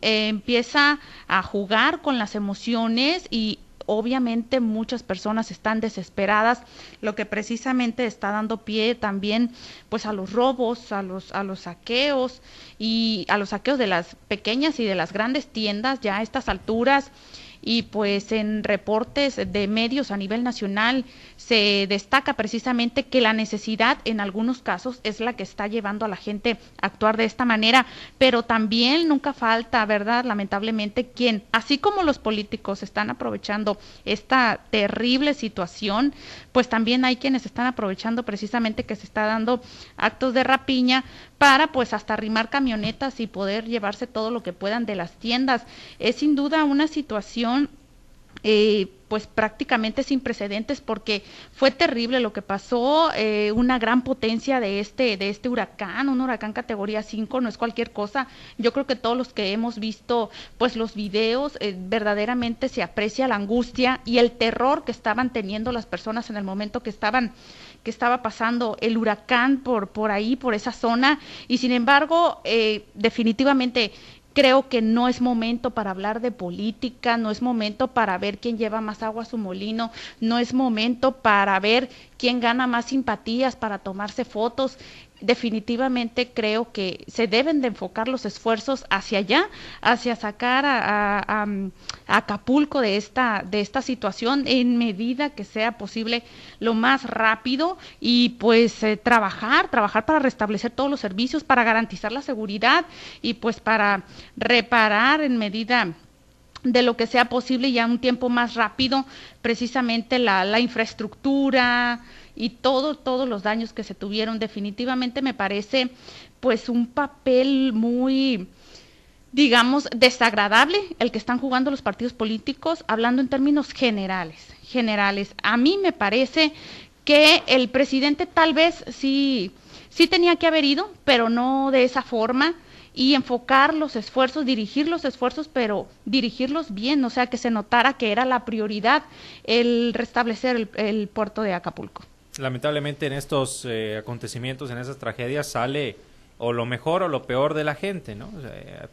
eh, 0.00 0.28
empieza 0.28 0.98
a 1.28 1.42
jugar 1.42 2.02
con 2.02 2.18
las 2.18 2.34
emociones 2.34 3.26
y 3.30 3.58
obviamente 3.86 4.60
muchas 4.60 5.02
personas 5.02 5.50
están 5.50 5.80
desesperadas, 5.80 6.62
lo 7.00 7.14
que 7.14 7.24
precisamente 7.24 8.04
está 8.06 8.30
dando 8.30 8.64
pie 8.64 8.94
también 8.94 9.52
pues 9.88 10.06
a 10.06 10.12
los 10.12 10.32
robos, 10.32 10.92
a 10.92 11.02
los 11.02 11.32
a 11.32 11.44
los 11.44 11.60
saqueos 11.60 12.42
y 12.78 13.24
a 13.28 13.38
los 13.38 13.50
saqueos 13.50 13.78
de 13.78 13.86
las 13.86 14.16
pequeñas 14.28 14.78
y 14.80 14.84
de 14.84 14.94
las 14.94 15.12
grandes 15.12 15.46
tiendas 15.46 16.00
ya 16.00 16.18
a 16.18 16.22
estas 16.22 16.48
alturas 16.48 17.10
y 17.66 17.82
pues 17.82 18.30
en 18.30 18.62
reportes 18.62 19.34
de 19.34 19.66
medios 19.66 20.12
a 20.12 20.16
nivel 20.16 20.44
nacional 20.44 21.04
se 21.36 21.86
destaca 21.88 22.34
precisamente 22.34 23.06
que 23.06 23.20
la 23.20 23.32
necesidad 23.32 23.98
en 24.04 24.20
algunos 24.20 24.62
casos 24.62 25.00
es 25.02 25.18
la 25.18 25.32
que 25.32 25.42
está 25.42 25.66
llevando 25.66 26.04
a 26.04 26.08
la 26.08 26.14
gente 26.14 26.58
a 26.80 26.86
actuar 26.86 27.16
de 27.16 27.24
esta 27.24 27.44
manera, 27.44 27.84
pero 28.18 28.44
también 28.44 29.08
nunca 29.08 29.32
falta, 29.32 29.84
¿verdad? 29.84 30.24
Lamentablemente 30.24 31.08
quien, 31.08 31.42
así 31.50 31.78
como 31.78 32.04
los 32.04 32.20
políticos 32.20 32.84
están 32.84 33.10
aprovechando 33.10 33.78
esta 34.04 34.60
terrible 34.70 35.34
situación, 35.34 36.14
pues 36.52 36.68
también 36.68 37.04
hay 37.04 37.16
quienes 37.16 37.46
están 37.46 37.66
aprovechando 37.66 38.22
precisamente 38.22 38.84
que 38.84 38.94
se 38.94 39.06
está 39.06 39.26
dando 39.26 39.60
actos 39.96 40.34
de 40.34 40.44
rapiña 40.44 41.04
para 41.38 41.72
pues 41.72 41.92
hasta 41.92 42.14
arrimar 42.14 42.48
camionetas 42.48 43.18
y 43.18 43.26
poder 43.26 43.64
llevarse 43.64 44.06
todo 44.06 44.30
lo 44.30 44.44
que 44.44 44.52
puedan 44.52 44.86
de 44.86 44.94
las 44.94 45.12
tiendas. 45.18 45.66
Es 45.98 46.16
sin 46.16 46.36
duda 46.36 46.62
una 46.62 46.86
situación 46.86 47.55
eh, 48.48 48.88
pues 49.08 49.28
prácticamente 49.28 50.02
sin 50.02 50.20
precedentes 50.20 50.80
porque 50.80 51.22
fue 51.52 51.70
terrible 51.70 52.18
lo 52.18 52.32
que 52.32 52.42
pasó, 52.42 53.10
eh, 53.14 53.52
una 53.52 53.78
gran 53.78 54.02
potencia 54.02 54.58
de 54.58 54.80
este, 54.80 55.16
de 55.16 55.28
este 55.30 55.48
huracán, 55.48 56.08
un 56.08 56.20
huracán 56.20 56.52
categoría 56.52 57.04
5, 57.04 57.40
no 57.40 57.48
es 57.48 57.56
cualquier 57.56 57.92
cosa. 57.92 58.26
Yo 58.58 58.72
creo 58.72 58.86
que 58.86 58.96
todos 58.96 59.16
los 59.16 59.32
que 59.32 59.52
hemos 59.52 59.78
visto 59.78 60.30
pues 60.58 60.76
los 60.76 60.94
videos, 60.94 61.56
eh, 61.60 61.76
verdaderamente 61.76 62.68
se 62.68 62.82
aprecia 62.82 63.28
la 63.28 63.36
angustia 63.36 64.00
y 64.04 64.18
el 64.18 64.32
terror 64.32 64.84
que 64.84 64.92
estaban 64.92 65.32
teniendo 65.32 65.70
las 65.70 65.86
personas 65.86 66.28
en 66.30 66.36
el 66.36 66.44
momento 66.44 66.82
que 66.82 66.90
estaban 66.90 67.32
que 67.84 67.90
estaba 67.90 68.20
pasando 68.20 68.76
el 68.80 68.96
huracán 68.96 69.58
por, 69.58 69.90
por 69.90 70.10
ahí, 70.10 70.34
por 70.34 70.54
esa 70.54 70.72
zona, 70.72 71.20
y 71.46 71.58
sin 71.58 71.70
embargo, 71.70 72.42
definitivamente 72.94 73.92
creo 74.36 74.68
que 74.68 74.82
no 74.82 75.08
es 75.08 75.22
momento 75.22 75.70
para 75.70 75.90
hablar 75.90 76.20
de 76.20 76.30
política, 76.30 77.16
no 77.16 77.30
es 77.30 77.40
momento 77.40 77.88
para 77.88 78.18
ver 78.18 78.36
quién 78.36 78.58
lleva 78.58 78.82
más 78.82 79.02
agua 79.02 79.22
a 79.22 79.24
su 79.24 79.38
molino, 79.38 79.90
no 80.20 80.36
es 80.36 80.52
momento 80.52 81.12
para 81.12 81.58
ver 81.58 81.88
quién 82.18 82.38
gana 82.40 82.66
más 82.66 82.84
simpatías 82.84 83.56
para 83.56 83.78
tomarse 83.78 84.26
fotos. 84.26 84.76
Definitivamente 85.20 86.30
creo 86.32 86.72
que 86.72 87.04
se 87.08 87.26
deben 87.26 87.60
de 87.60 87.68
enfocar 87.68 88.08
los 88.08 88.26
esfuerzos 88.26 88.84
hacia 88.90 89.18
allá, 89.18 89.48
hacia 89.80 90.16
sacar 90.16 90.64
a, 90.66 91.46
Acapulco 92.08 92.80
de 92.80 92.96
esta, 92.96 93.42
de 93.44 93.60
esta 93.60 93.82
situación 93.82 94.44
en 94.46 94.76
medida 94.76 95.30
que 95.30 95.44
sea 95.44 95.76
posible 95.76 96.22
lo 96.60 96.74
más 96.74 97.04
rápido 97.04 97.78
y 98.00 98.30
pues 98.38 98.82
eh, 98.82 98.96
trabajar, 98.96 99.70
trabajar 99.70 100.06
para 100.06 100.20
restablecer 100.20 100.70
todos 100.70 100.90
los 100.90 101.00
servicios, 101.00 101.42
para 101.42 101.64
garantizar 101.64 102.12
la 102.12 102.22
seguridad 102.22 102.84
y 103.22 103.34
pues 103.34 103.58
para 103.58 104.04
reparar 104.36 105.20
en 105.20 105.36
medida 105.36 105.94
de 106.62 106.82
lo 106.82 106.96
que 106.96 107.06
sea 107.06 107.26
posible 107.26 107.72
ya 107.72 107.86
un 107.86 107.98
tiempo 107.98 108.28
más 108.28 108.54
rápido 108.54 109.04
precisamente 109.42 110.18
la 110.18 110.60
infraestructura, 110.60 112.00
y 112.36 112.50
todo, 112.50 112.94
todos 112.94 113.28
los 113.28 113.42
daños 113.42 113.72
que 113.72 113.82
se 113.82 113.94
tuvieron. 113.94 114.38
Definitivamente 114.38 115.22
me 115.22 115.34
parece 115.34 115.90
pues 116.40 116.68
un 116.68 116.86
papel 116.86 117.72
muy 117.72 118.46
digamos, 119.36 119.86
desagradable 119.94 120.78
el 120.98 121.10
que 121.10 121.18
están 121.18 121.38
jugando 121.38 121.70
los 121.70 121.82
partidos 121.82 122.14
políticos, 122.14 122.84
hablando 122.88 123.20
en 123.20 123.28
términos 123.28 123.72
generales, 123.72 124.54
generales. 124.62 125.34
A 125.42 125.58
mí 125.58 125.78
me 125.82 125.92
parece 125.92 126.54
que 127.04 127.42
el 127.46 127.68
presidente 127.68 128.24
tal 128.24 128.54
vez 128.54 128.82
sí, 128.88 129.52
sí 129.90 130.06
tenía 130.06 130.36
que 130.36 130.46
haber 130.46 130.64
ido, 130.64 130.90
pero 131.04 131.28
no 131.28 131.70
de 131.70 131.84
esa 131.84 132.00
forma, 132.00 132.54
y 132.94 133.12
enfocar 133.12 133.74
los 133.74 133.94
esfuerzos, 133.94 134.46
dirigir 134.46 134.88
los 134.88 135.04
esfuerzos, 135.04 135.48
pero 135.48 135.86
dirigirlos 136.06 136.72
bien, 136.72 137.04
o 137.04 137.10
sea, 137.10 137.26
que 137.26 137.36
se 137.36 137.50
notara 137.50 137.98
que 137.98 138.12
era 138.12 138.24
la 138.24 138.46
prioridad 138.46 139.02
el 139.44 139.92
restablecer 139.92 140.70
el 140.76 141.08
puerto 141.08 141.42
de 141.42 141.52
Acapulco 141.52 142.04
lamentablemente 142.38 143.06
en 143.06 143.12
estos 143.12 143.64
eh, 143.64 143.96
acontecimientos, 143.98 144.70
en 144.70 144.78
esas 144.78 144.98
tragedias, 144.98 145.46
sale 145.46 145.96
o 146.38 146.52
lo 146.52 146.66
mejor 146.66 147.02
o 147.02 147.08
lo 147.08 147.22
peor 147.22 147.54
de 147.54 147.64
la 147.64 147.74
gente, 147.74 148.14
¿no? 148.14 148.30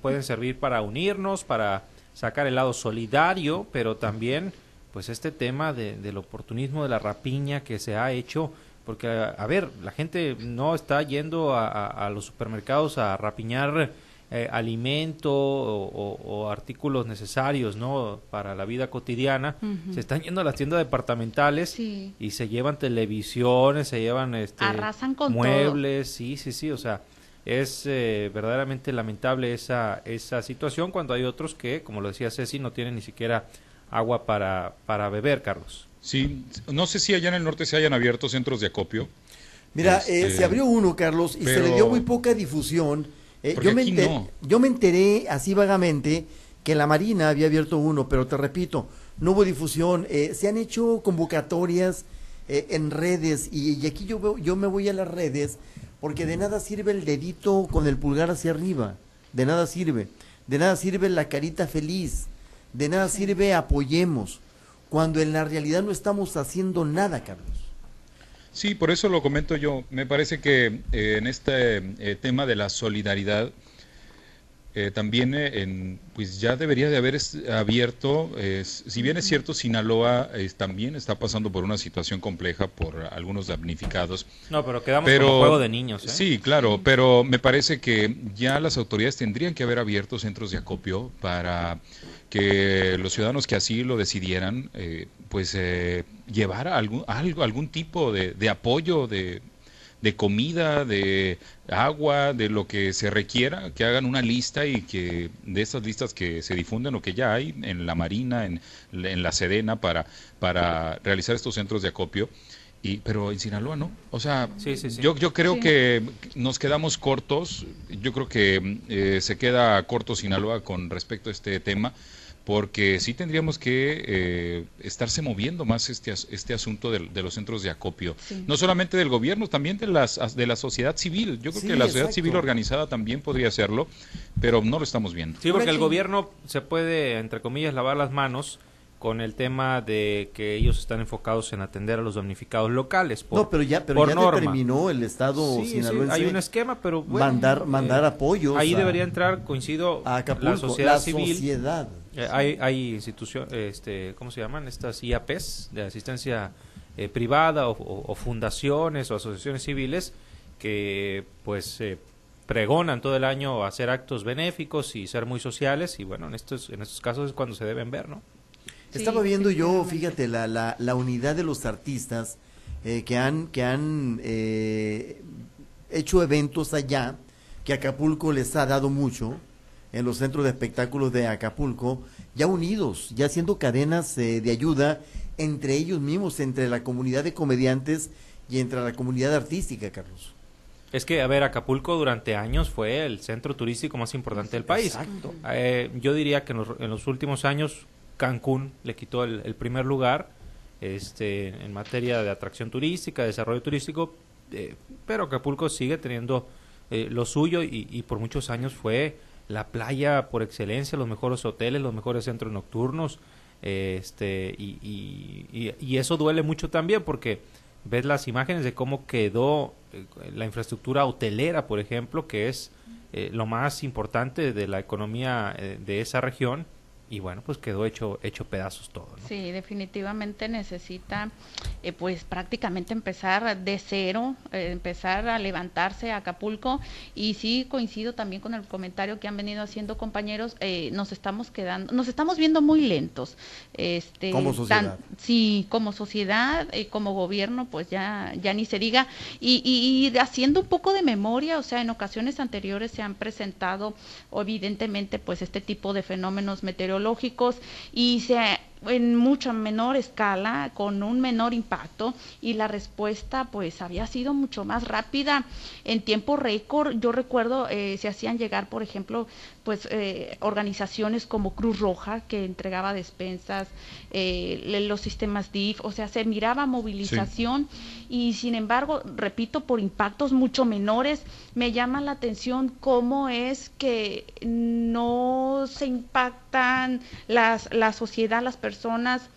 pueden 0.02 0.24
servir 0.24 0.58
para 0.60 0.82
unirnos, 0.82 1.44
para 1.44 1.84
sacar 2.14 2.48
el 2.48 2.56
lado 2.56 2.72
solidario, 2.72 3.68
pero 3.72 3.98
también, 3.98 4.54
pues, 4.94 5.10
este 5.10 5.32
tema 5.32 5.74
del 5.74 6.18
oportunismo, 6.18 6.84
de 6.84 6.90
la 6.90 7.00
rapiña 7.00 7.62
que 7.62 7.80
se 7.80 7.98
ha 7.98 8.12
hecho, 8.14 8.54
porque, 8.86 9.08
a, 9.08 9.46
ver, 9.48 9.70
la 9.84 9.92
gente 9.92 10.38
no 10.40 10.74
está 10.74 11.02
yendo 11.02 11.54
a 11.54 12.10
los 12.14 12.26
supermercados 12.26 12.98
a 12.98 13.18
rapiñar 13.18 13.92
eh, 14.36 14.50
alimento 14.52 15.32
o, 15.32 16.50
artículos 16.50 17.06
necesarios 17.06 17.76
no 17.76 18.20
para 18.32 18.56
la 18.56 18.66
vida 18.66 18.90
cotidiana 18.90 19.58
se 19.94 20.00
están 20.00 20.22
yendo 20.22 20.42
a 20.42 20.44
las 20.44 20.56
tiendas 20.56 20.80
departamentales 20.80 21.80
y 21.80 22.32
se 22.32 22.50
llevan 22.50 22.80
televisiones 22.80 23.90
se 23.90 24.02
llevan 24.02 24.34
este 24.34 24.66
muebles 25.30 26.10
sí 26.10 26.38
sí 26.38 26.52
sí 26.52 26.72
o 26.72 26.80
sea 26.80 27.02
es 27.46 27.84
eh, 27.86 28.32
verdaderamente 28.34 28.92
lamentable 28.92 29.54
esa 29.54 30.02
esa 30.04 30.42
situación 30.42 30.90
cuando 30.90 31.14
hay 31.14 31.26
otros 31.26 31.54
que 31.54 31.84
como 31.84 32.02
lo 32.02 32.08
decía 32.08 32.32
Ceci 32.32 32.58
no 32.58 32.72
tienen 32.72 32.96
ni 32.96 33.02
siquiera 33.02 33.46
agua 33.92 34.26
para 34.26 34.74
para 34.88 35.10
beber 35.10 35.44
Carlos. 35.44 35.88
Sí 36.02 36.44
no 36.72 36.88
sé 36.88 36.98
si 36.98 37.14
allá 37.14 37.30
en 37.30 37.36
el 37.36 37.44
norte 37.44 37.68
se 37.68 37.78
hayan 37.78 37.94
abierto 37.94 38.28
centros 38.30 38.62
de 38.62 38.68
acopio. 38.68 39.08
Mira, 39.76 40.00
eh, 40.00 40.02
se 40.02 40.28
este, 40.28 40.44
abrió 40.44 40.66
uno, 40.66 40.96
Carlos, 40.96 41.36
y 41.40 41.46
se 41.46 41.60
le 41.60 41.74
dio 41.76 41.88
muy 41.88 42.02
poca 42.02 42.34
difusión 42.34 43.08
eh, 43.44 43.58
yo, 43.62 43.74
me 43.74 43.82
enteré, 43.84 44.30
yo 44.42 44.60
me 44.60 44.68
enteré 44.68 45.28
así 45.30 45.54
vagamente 45.54 46.26
que 46.64 46.76
la 46.76 46.88
Marina 46.88 47.30
había 47.30 47.48
abierto 47.48 47.78
uno, 47.78 48.08
pero 48.08 48.26
te 48.26 48.38
repito, 48.38 48.88
no 49.20 49.32
hubo 49.32 49.44
difusión. 49.44 50.08
Eh, 50.10 50.34
se 50.34 50.48
han 50.48 50.58
hecho 50.58 51.02
convocatorias 51.04 52.06
eh, 52.48 52.68
en 52.70 52.90
redes 52.90 53.50
y, 53.52 53.86
aquí 53.86 54.06
yo, 54.06 54.38
yo 54.38 54.56
me 54.56 54.68
voy 54.68 54.88
a 54.90 54.94
las 54.94 55.08
redes 55.08 55.58
porque 56.00 56.26
de 56.26 56.38
nada 56.38 56.60
sirve 56.60 56.92
el 56.92 57.06
dedito 57.06 57.68
con 57.72 57.88
el 57.88 57.98
pulgar 57.98 58.30
hacia 58.32 58.52
arriba, 58.52 58.96
de 59.34 59.46
nada 59.46 59.68
sirve. 59.68 60.08
De 60.48 60.58
nada 60.58 60.76
sirve 60.76 61.08
la 61.08 61.30
carita 61.30 61.68
feliz, 61.68 62.26
de 62.74 62.90
nada 62.90 63.08
sirve 63.08 63.54
apoyemos, 63.54 64.42
cuando 64.90 65.22
en 65.22 65.32
la 65.32 65.46
realidad 65.46 65.84
no 65.84 65.92
estamos 65.92 66.36
haciendo 66.36 66.84
nada, 66.84 67.24
Carlos. 67.24 67.63
Sí, 68.54 68.76
por 68.76 68.92
eso 68.92 69.10
lo 69.10 69.22
comento 69.22 69.56
yo. 69.56 69.84
Me 69.90 70.06
parece 70.06 70.40
que 70.40 70.80
eh, 70.92 71.16
en 71.18 71.28
este 71.28 71.78
eh, 71.78 72.16
tema 72.20 72.46
de 72.46 72.56
la 72.56 72.70
solidaridad 72.70 73.52
eh, 74.76 74.90
también 74.90 75.36
en, 75.36 76.00
pues 76.16 76.40
ya 76.40 76.56
debería 76.56 76.90
de 76.90 76.98
haber 76.98 77.20
abierto, 77.52 78.32
si 78.64 79.04
bien 79.04 79.18
es 79.18 79.26
cierto, 79.26 79.54
Sinaloa 79.54 80.32
también 80.58 80.96
está 80.96 81.20
pasando 81.20 81.52
por 81.52 81.64
una 81.64 81.78
situación 81.78 82.20
compleja 82.20 82.66
por 82.66 83.08
algunos 83.12 83.46
damnificados. 83.46 84.26
No, 84.50 84.66
pero 84.66 84.84
quedamos 84.84 85.12
como 85.12 85.40
juego 85.40 85.60
de 85.60 85.70
niños. 85.70 86.02
Sí, 86.08 86.40
claro, 86.40 86.82
pero 86.84 87.24
me 87.24 87.38
parece 87.38 87.80
que 87.80 88.16
ya 88.34 88.60
las 88.60 88.78
autoridades 88.78 89.18
tendrían 89.18 89.54
que 89.54 89.62
haber 89.62 89.78
abierto 89.78 90.18
centros 90.18 90.50
de 90.50 90.58
acopio 90.58 91.12
para 91.22 91.80
que 92.34 92.98
los 92.98 93.14
ciudadanos 93.14 93.46
que 93.46 93.54
así 93.54 93.84
lo 93.84 93.96
decidieran, 93.96 94.72
eh, 94.74 95.08
pues 95.30 95.54
eh, 95.54 96.04
llevar 96.32 96.68
algún, 96.68 97.04
algo, 97.08 97.44
algún 97.44 97.68
tipo 97.70 98.12
de, 98.12 98.50
apoyo, 98.50 99.08
de, 99.08 99.42
de, 100.02 100.16
comida, 100.16 100.86
de 100.86 101.38
agua, 101.68 102.34
de 102.34 102.50
lo 102.50 102.68
que 102.68 102.94
se 102.94 103.10
requiera, 103.10 103.72
que 103.74 103.86
hagan 103.86 104.06
una 104.06 104.22
lista 104.22 104.66
y 104.66 104.82
que 104.82 105.30
de 105.46 105.62
esas 105.62 105.84
listas 105.84 106.14
que 106.14 106.42
se 106.42 106.56
difunden 106.56 106.96
o 106.96 107.02
que 107.02 107.14
ya 107.14 107.34
hay 107.34 107.54
en 107.64 107.86
la 107.86 107.96
Marina, 107.96 108.46
en, 108.46 108.62
en 108.92 109.24
la 109.24 109.32
Sedena, 109.32 109.80
para, 109.80 110.06
para 110.40 111.00
realizar 111.04 111.36
estos 111.36 111.56
centros 111.56 111.82
de 111.82 111.90
acopio. 111.90 112.30
Y, 112.86 112.98
pero 112.98 113.32
en 113.32 113.40
Sinaloa 113.40 113.78
no. 113.78 113.92
O 114.12 114.20
sea, 114.20 114.50
Yo, 115.00 115.16
yo 115.16 115.34
creo 115.34 115.58
que 115.62 116.04
nos 116.36 116.60
quedamos 116.60 116.98
cortos. 116.98 117.66
Yo 117.90 118.12
creo 118.12 118.28
que 118.28 118.80
eh, 118.90 119.20
se 119.22 119.38
queda 119.38 119.82
corto 119.84 120.18
Sinaloa 120.18 120.66
con 120.66 120.90
respecto 120.90 121.30
a 121.30 121.32
este 121.32 121.62
tema 121.62 121.94
porque 122.46 123.00
sí 123.00 123.14
tendríamos 123.14 123.58
que 123.58 124.04
eh, 124.06 124.66
estarse 124.80 125.22
moviendo 125.22 125.64
más 125.64 125.90
este, 125.90 126.12
este 126.12 126.54
asunto 126.54 126.92
de, 126.92 127.00
los 127.22 127.34
centros 127.34 127.64
de 127.64 127.70
acopio. 127.70 128.16
No 128.48 128.58
solamente 128.58 128.98
del 128.98 129.10
gobierno, 129.10 129.48
también 129.48 129.78
de, 129.78 129.88
las, 129.88 130.36
de 130.36 130.48
la 130.48 130.56
sociedad 130.56 130.98
civil. 130.98 131.40
Yo 131.42 131.52
creo 131.52 131.64
que 131.64 131.76
la 131.76 131.86
sociedad 131.86 132.12
civil 132.12 132.36
organizada 132.36 132.88
también 132.88 133.22
podría 133.22 133.48
hacerlo, 133.48 133.88
pero 134.42 134.62
no 134.62 134.78
lo 134.78 134.84
estamos 134.84 135.14
viendo. 135.14 135.40
Sí, 135.42 135.52
porque 135.52 135.70
el 135.70 135.78
gobierno 135.78 136.32
se 136.46 136.62
puede, 136.62 137.18
entre 137.20 137.42
comillas, 137.42 137.74
lavar 137.74 137.96
las 137.96 138.12
manos 138.12 138.60
con 139.00 139.20
el 139.20 139.36
tema 139.36 139.82
de 139.82 140.32
que 140.34 140.56
ellos 140.56 140.80
están 140.80 141.02
enfocados 141.02 141.52
en 141.52 141.62
atender 141.62 142.00
a 142.00 142.02
los 142.02 142.16
damnificados 142.16 142.72
locales. 142.72 143.26
no, 143.32 143.50
pero 143.50 143.62
ya, 143.62 143.86
pero 143.86 144.08
ya 144.08 144.16
determinó 144.16 144.90
el 144.90 145.04
Estado 145.04 145.62
sí, 145.64 145.82
hay 146.10 146.26
un 146.26 146.38
esquema, 146.38 146.80
pero 146.82 147.04
mandar, 147.04 147.66
mandar 147.66 148.04
eh, 148.04 148.08
apoyos. 148.08 148.56
Ahí 148.58 148.74
debería 148.74 149.04
entrar, 149.04 149.44
coincido, 149.44 150.04
la 150.06 150.58
sociedad 150.58 151.00
civil. 151.00 151.36
Sociedad. 151.36 151.90
Eh, 152.16 152.28
hay, 152.32 152.58
hay 152.62 152.94
instituciones, 152.94 153.54
este, 153.54 154.16
¿cómo 154.18 154.32
se 154.32 154.42
llaman? 154.42 154.68
Estas 154.68 155.04
IAPs 155.04 155.70
de 155.72 155.84
asistencia 155.84 156.52
eh, 156.98 157.10
privada 157.10 157.70
o, 157.70 158.16
fundaciones 158.16 159.10
o 159.12 159.16
asociaciones 159.16 159.64
civiles 159.64 160.14
que 160.60 161.26
pues 161.44 161.80
pregonan 162.46 163.02
todo 163.02 163.16
el 163.16 163.24
año 163.24 163.66
hacer 163.66 163.90
actos 163.90 164.24
benéficos 164.24 164.96
y 164.96 165.08
ser 165.08 165.26
muy 165.26 165.40
sociales 165.40 166.00
y 166.00 166.04
bueno, 166.04 166.28
en 166.28 166.36
estos, 166.36 166.70
en 166.70 166.82
estos 166.82 167.02
casos 167.02 167.30
es 167.30 167.34
cuando 167.34 167.56
se 167.56 167.66
deben 167.66 167.90
ver, 167.92 168.10
¿no? 168.10 168.22
Estaba 168.94 169.22
viendo 169.22 169.50
yo, 169.50 169.84
fíjate, 169.84 170.28
la, 170.28 170.46
la, 170.46 170.76
la, 170.78 170.94
unidad 170.94 171.36
de 171.36 171.44
los 171.44 171.66
artistas 171.66 172.38
eh, 172.86 173.04
que 173.04 173.18
han, 173.18 173.48
que 173.48 173.64
han 173.64 174.20
eh, 174.24 175.22
hecho 175.90 176.22
eventos 176.22 176.76
allá, 176.76 177.16
que 177.64 177.74
Acapulco 177.74 178.32
les 178.32 178.56
ha 178.56 178.68
dado 178.68 178.92
mucho, 178.92 179.38
en 179.94 180.06
los 180.06 180.18
centros 180.18 180.44
de 180.44 180.50
espectáculos 180.50 181.14
de 181.14 181.28
Acapulco, 181.28 182.02
ya 182.36 182.48
unidos, 182.48 183.12
ya 183.16 183.28
haciendo 183.28 183.58
cadenas 183.58 184.18
eh, 184.18 184.42
de 184.42 184.52
ayuda 184.52 185.00
entre 185.38 185.76
ellos 185.76 186.02
mismos, 186.02 186.40
entre 186.40 186.68
la 186.68 186.84
comunidad 186.84 187.24
de 187.24 187.34
comediantes 187.34 188.10
y 188.50 188.60
entre 188.60 188.82
la 188.82 188.94
comunidad 188.94 189.34
artística, 189.34 189.90
Carlos. 189.92 190.34
Es 190.92 191.06
que, 191.06 191.22
a 191.22 191.28
ver, 191.28 191.44
Acapulco 191.44 191.96
durante 191.96 192.36
años 192.36 192.70
fue 192.70 193.06
el 193.06 193.20
centro 193.20 193.56
turístico 193.56 193.98
más 193.98 194.14
importante 194.14 194.52
del 194.52 194.66
país. 194.66 194.96
Exacto. 194.96 195.34
yo 196.00 196.14
diría 196.14 196.44
que 196.44 196.52
en 196.52 196.58
los, 196.60 196.68
en 196.80 196.90
los 196.90 197.08
últimos 197.08 197.46
años 197.46 197.88
Cancún 198.18 198.72
le 198.84 198.96
quitó 198.96 199.24
el, 199.24 199.56
primer 199.56 199.86
lugar 199.86 200.30
este, 200.82 201.50
en 201.50 201.74
materia 201.74 202.22
de 202.24 202.30
atracción 202.30 202.70
turística, 202.70 203.24
desarrollo 203.24 203.62
turístico, 203.62 204.14
eh, 204.52 204.76
pero 205.06 205.26
Acapulco 205.26 205.70
sigue 205.70 205.98
teniendo 205.98 206.48
eh, 206.92 207.08
lo 207.10 207.26
suyo 207.26 207.64
y, 207.64 208.04
por 208.08 208.20
muchos 208.20 208.50
años 208.50 208.74
fue 208.74 209.18
la 209.48 209.68
playa 209.68 210.30
por 210.30 210.42
excelencia, 210.42 210.98
los 210.98 211.08
mejores 211.08 211.46
hoteles, 211.46 211.82
los 211.82 211.94
mejores 211.94 212.26
centros 212.26 212.52
nocturnos, 212.52 213.20
este, 213.62 214.54
y, 214.58 215.48
y, 215.80 215.98
eso 215.98 216.18
duele 216.18 216.42
mucho 216.42 216.70
también 216.70 217.02
porque 217.04 217.40
ves 217.86 218.04
las 218.04 218.28
imágenes 218.28 218.66
de 218.66 218.74
cómo 218.74 219.08
quedó 219.08 219.74
eh, 219.94 220.06
la 220.36 220.44
infraestructura 220.44 221.06
hotelera, 221.06 221.66
por 221.66 221.80
ejemplo, 221.80 222.28
que 222.28 222.50
es 222.50 222.72
lo 223.32 223.46
más 223.46 223.84
importante 223.84 224.54
de 224.54 224.68
la 224.68 224.80
economía 224.80 225.56
de 225.86 226.02
esa 226.02 226.20
región, 226.20 226.66
y 227.14 227.20
bueno, 227.20 227.44
pues 227.46 227.60
quedó 227.60 227.86
hecho, 227.86 228.20
hecho 228.24 228.44
pedazos 228.44 228.90
todo. 228.90 229.08
Sí, 229.28 229.52
definitivamente 229.52 230.50
necesita 230.50 231.30
eh, 231.84 231.94
pues 231.94 232.24
prácticamente 232.24 232.92
empezar 232.92 233.56
de 233.56 233.78
cero, 233.78 234.36
eh, 234.52 234.70
empezar 234.72 235.28
a 235.30 235.38
levantarse 235.38 236.12
a 236.12 236.18
Acapulco 236.18 236.82
y 237.14 237.36
sí 237.36 237.68
coincido 237.70 238.14
también 238.14 238.42
con 238.42 238.56
el 238.56 238.64
comentario 238.64 239.20
que 239.20 239.28
han 239.28 239.38
venido 239.38 239.62
haciendo 239.62 239.96
compañeros, 239.96 240.56
eh, 240.60 240.90
nos 240.92 241.12
estamos 241.12 241.52
quedando, 241.52 241.94
nos 241.94 242.08
estamos 242.08 242.40
viendo 242.40 242.64
muy 242.64 242.82
lentos. 242.82 243.38
Este, 243.76 244.32
como 244.32 244.52
sociedad. 244.52 244.98
sí, 245.20 245.68
como 245.70 245.92
sociedad, 245.92 246.68
como 246.90 247.14
gobierno, 247.14 247.68
pues 247.70 247.92
ya, 247.92 248.34
ya 248.42 248.56
ni 248.56 248.66
se 248.66 248.80
diga. 248.80 249.06
Y, 249.40 249.62
y, 249.64 250.18
haciendo 250.18 250.62
un 250.62 250.68
poco 250.68 250.94
de 250.94 251.04
memoria, 251.04 251.60
o 251.60 251.64
sea, 251.64 251.80
en 251.80 251.92
ocasiones 251.92 252.40
anteriores 252.40 252.90
se 252.90 253.04
han 253.04 253.14
presentado 253.14 253.94
evidentemente 254.32 255.20
pues 255.20 255.44
este 255.44 255.62
tipo 255.62 255.94
de 255.94 256.02
fenómenos 256.02 256.64
meteorológicos 256.64 257.03
y 257.94 258.20
se 258.22 258.60
en 258.88 259.16
mucha 259.16 259.54
menor 259.54 259.96
escala, 259.96 260.72
con 260.74 261.04
un 261.04 261.22
menor 261.22 261.54
impacto 261.54 262.14
y 262.42 262.54
la 262.54 262.68
respuesta 262.68 263.46
pues 263.46 263.82
había 263.82 264.08
sido 264.08 264.34
mucho 264.34 264.66
más 264.66 264.88
rápida 264.88 265.46
en 265.86 266.02
tiempo 266.02 266.36
récord. 266.36 267.00
Yo 267.00 267.12
recuerdo 267.12 267.68
eh, 267.70 267.98
se 267.98 268.08
hacían 268.08 268.38
llegar, 268.38 268.70
por 268.70 268.84
ejemplo, 268.84 269.28
pues 269.64 269.88
eh, 269.92 270.38
organizaciones 270.42 271.26
como 271.26 271.56
Cruz 271.56 271.80
Roja 271.80 272.22
que 272.22 272.46
entregaba 272.46 272.94
despensas, 272.94 273.68
eh, 274.12 274.84
los 274.88 275.02
sistemas 275.02 275.52
DIF, 275.52 275.80
o 275.84 275.92
sea, 275.92 276.08
se 276.08 276.26
miraba 276.26 276.66
movilización 276.66 277.68
y 278.10 278.34
sin 278.34 278.56
embargo, 278.56 279.02
repito, 279.16 279.62
por 279.62 279.80
impactos 279.80 280.34
mucho 280.34 280.66
menores, 280.66 281.24
me 281.56 281.72
llama 281.72 282.02
la 282.02 282.12
atención 282.12 282.74
cómo 282.80 283.30
es 283.30 283.72
que 283.78 284.26
no 284.42 285.66
se 285.68 285.86
impactan 285.86 287.02
las, 287.28 287.74
la 287.74 287.94
sociedad, 287.94 288.44
las 288.44 288.58
personas 288.58 289.30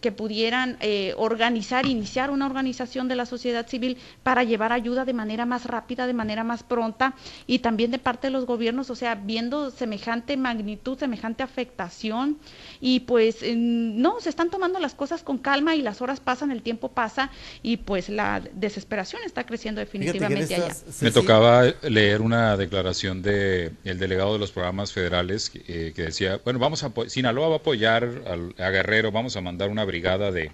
que, 0.00 0.10
pudieran 0.10 0.76
eh, 0.80 1.14
organizar, 1.16 1.86
iniciar 1.86 2.32
una 2.32 2.46
organización 2.46 3.06
de 3.06 3.14
la 3.14 3.24
sociedad 3.24 3.68
civil 3.68 3.98
para 4.24 4.42
llevar 4.42 4.72
ayuda 4.72 5.04
de 5.04 5.12
manera 5.12 5.46
más 5.46 5.64
rápida, 5.64 6.08
de 6.08 6.12
manera 6.12 6.42
más 6.42 6.64
pronta 6.64 7.14
y 7.46 7.60
también 7.60 7.92
de 7.92 8.00
parte 8.00 8.26
de 8.26 8.32
los 8.32 8.46
gobiernos, 8.46 8.90
o 8.90 8.96
sea, 8.96 9.14
viendo 9.14 9.70
semejante 9.70 10.36
magnitud, 10.36 10.98
semejante 10.98 11.44
afectación 11.44 12.38
y 12.80 13.00
pues 13.00 13.44
no, 13.54 14.18
se 14.20 14.28
están 14.28 14.50
tomando 14.50 14.80
las 14.80 14.94
cosas 14.94 15.22
con 15.22 15.38
calma 15.38 15.76
y 15.76 15.82
las 15.82 16.02
horas 16.02 16.18
pasan, 16.18 16.50
el 16.50 16.62
tiempo 16.62 16.88
pasa 16.88 17.30
y 17.62 17.76
pues 17.76 18.08
la 18.08 18.42
desesperación 18.52 19.22
está 19.24 19.44
creciendo 19.44 19.80
definitivamente 19.80 20.56
allá. 20.56 20.74
Me 21.00 21.12
tocaba 21.12 21.64
leer 21.82 22.22
una 22.22 22.56
declaración 22.56 23.22
de 23.22 23.70
el 23.84 23.98
delegado 24.00 24.32
de 24.32 24.40
los 24.40 24.50
programas 24.50 24.92
federales 24.92 25.50
que, 25.50 25.62
eh, 25.68 25.92
decía, 25.94 26.40
bueno, 26.44 26.58
vamos 26.58 26.82
a 26.82 26.90
Sinaloa 27.06 27.48
va 27.48 27.54
a 27.54 27.58
apoyar 27.58 28.08
a 28.58 28.70
Guerrero, 28.70 29.12
vamos 29.12 29.36
a 29.36 29.40
mandar 29.40 29.59
dar 29.60 29.70
una 29.70 29.84
brigada 29.84 30.32
de, 30.32 30.52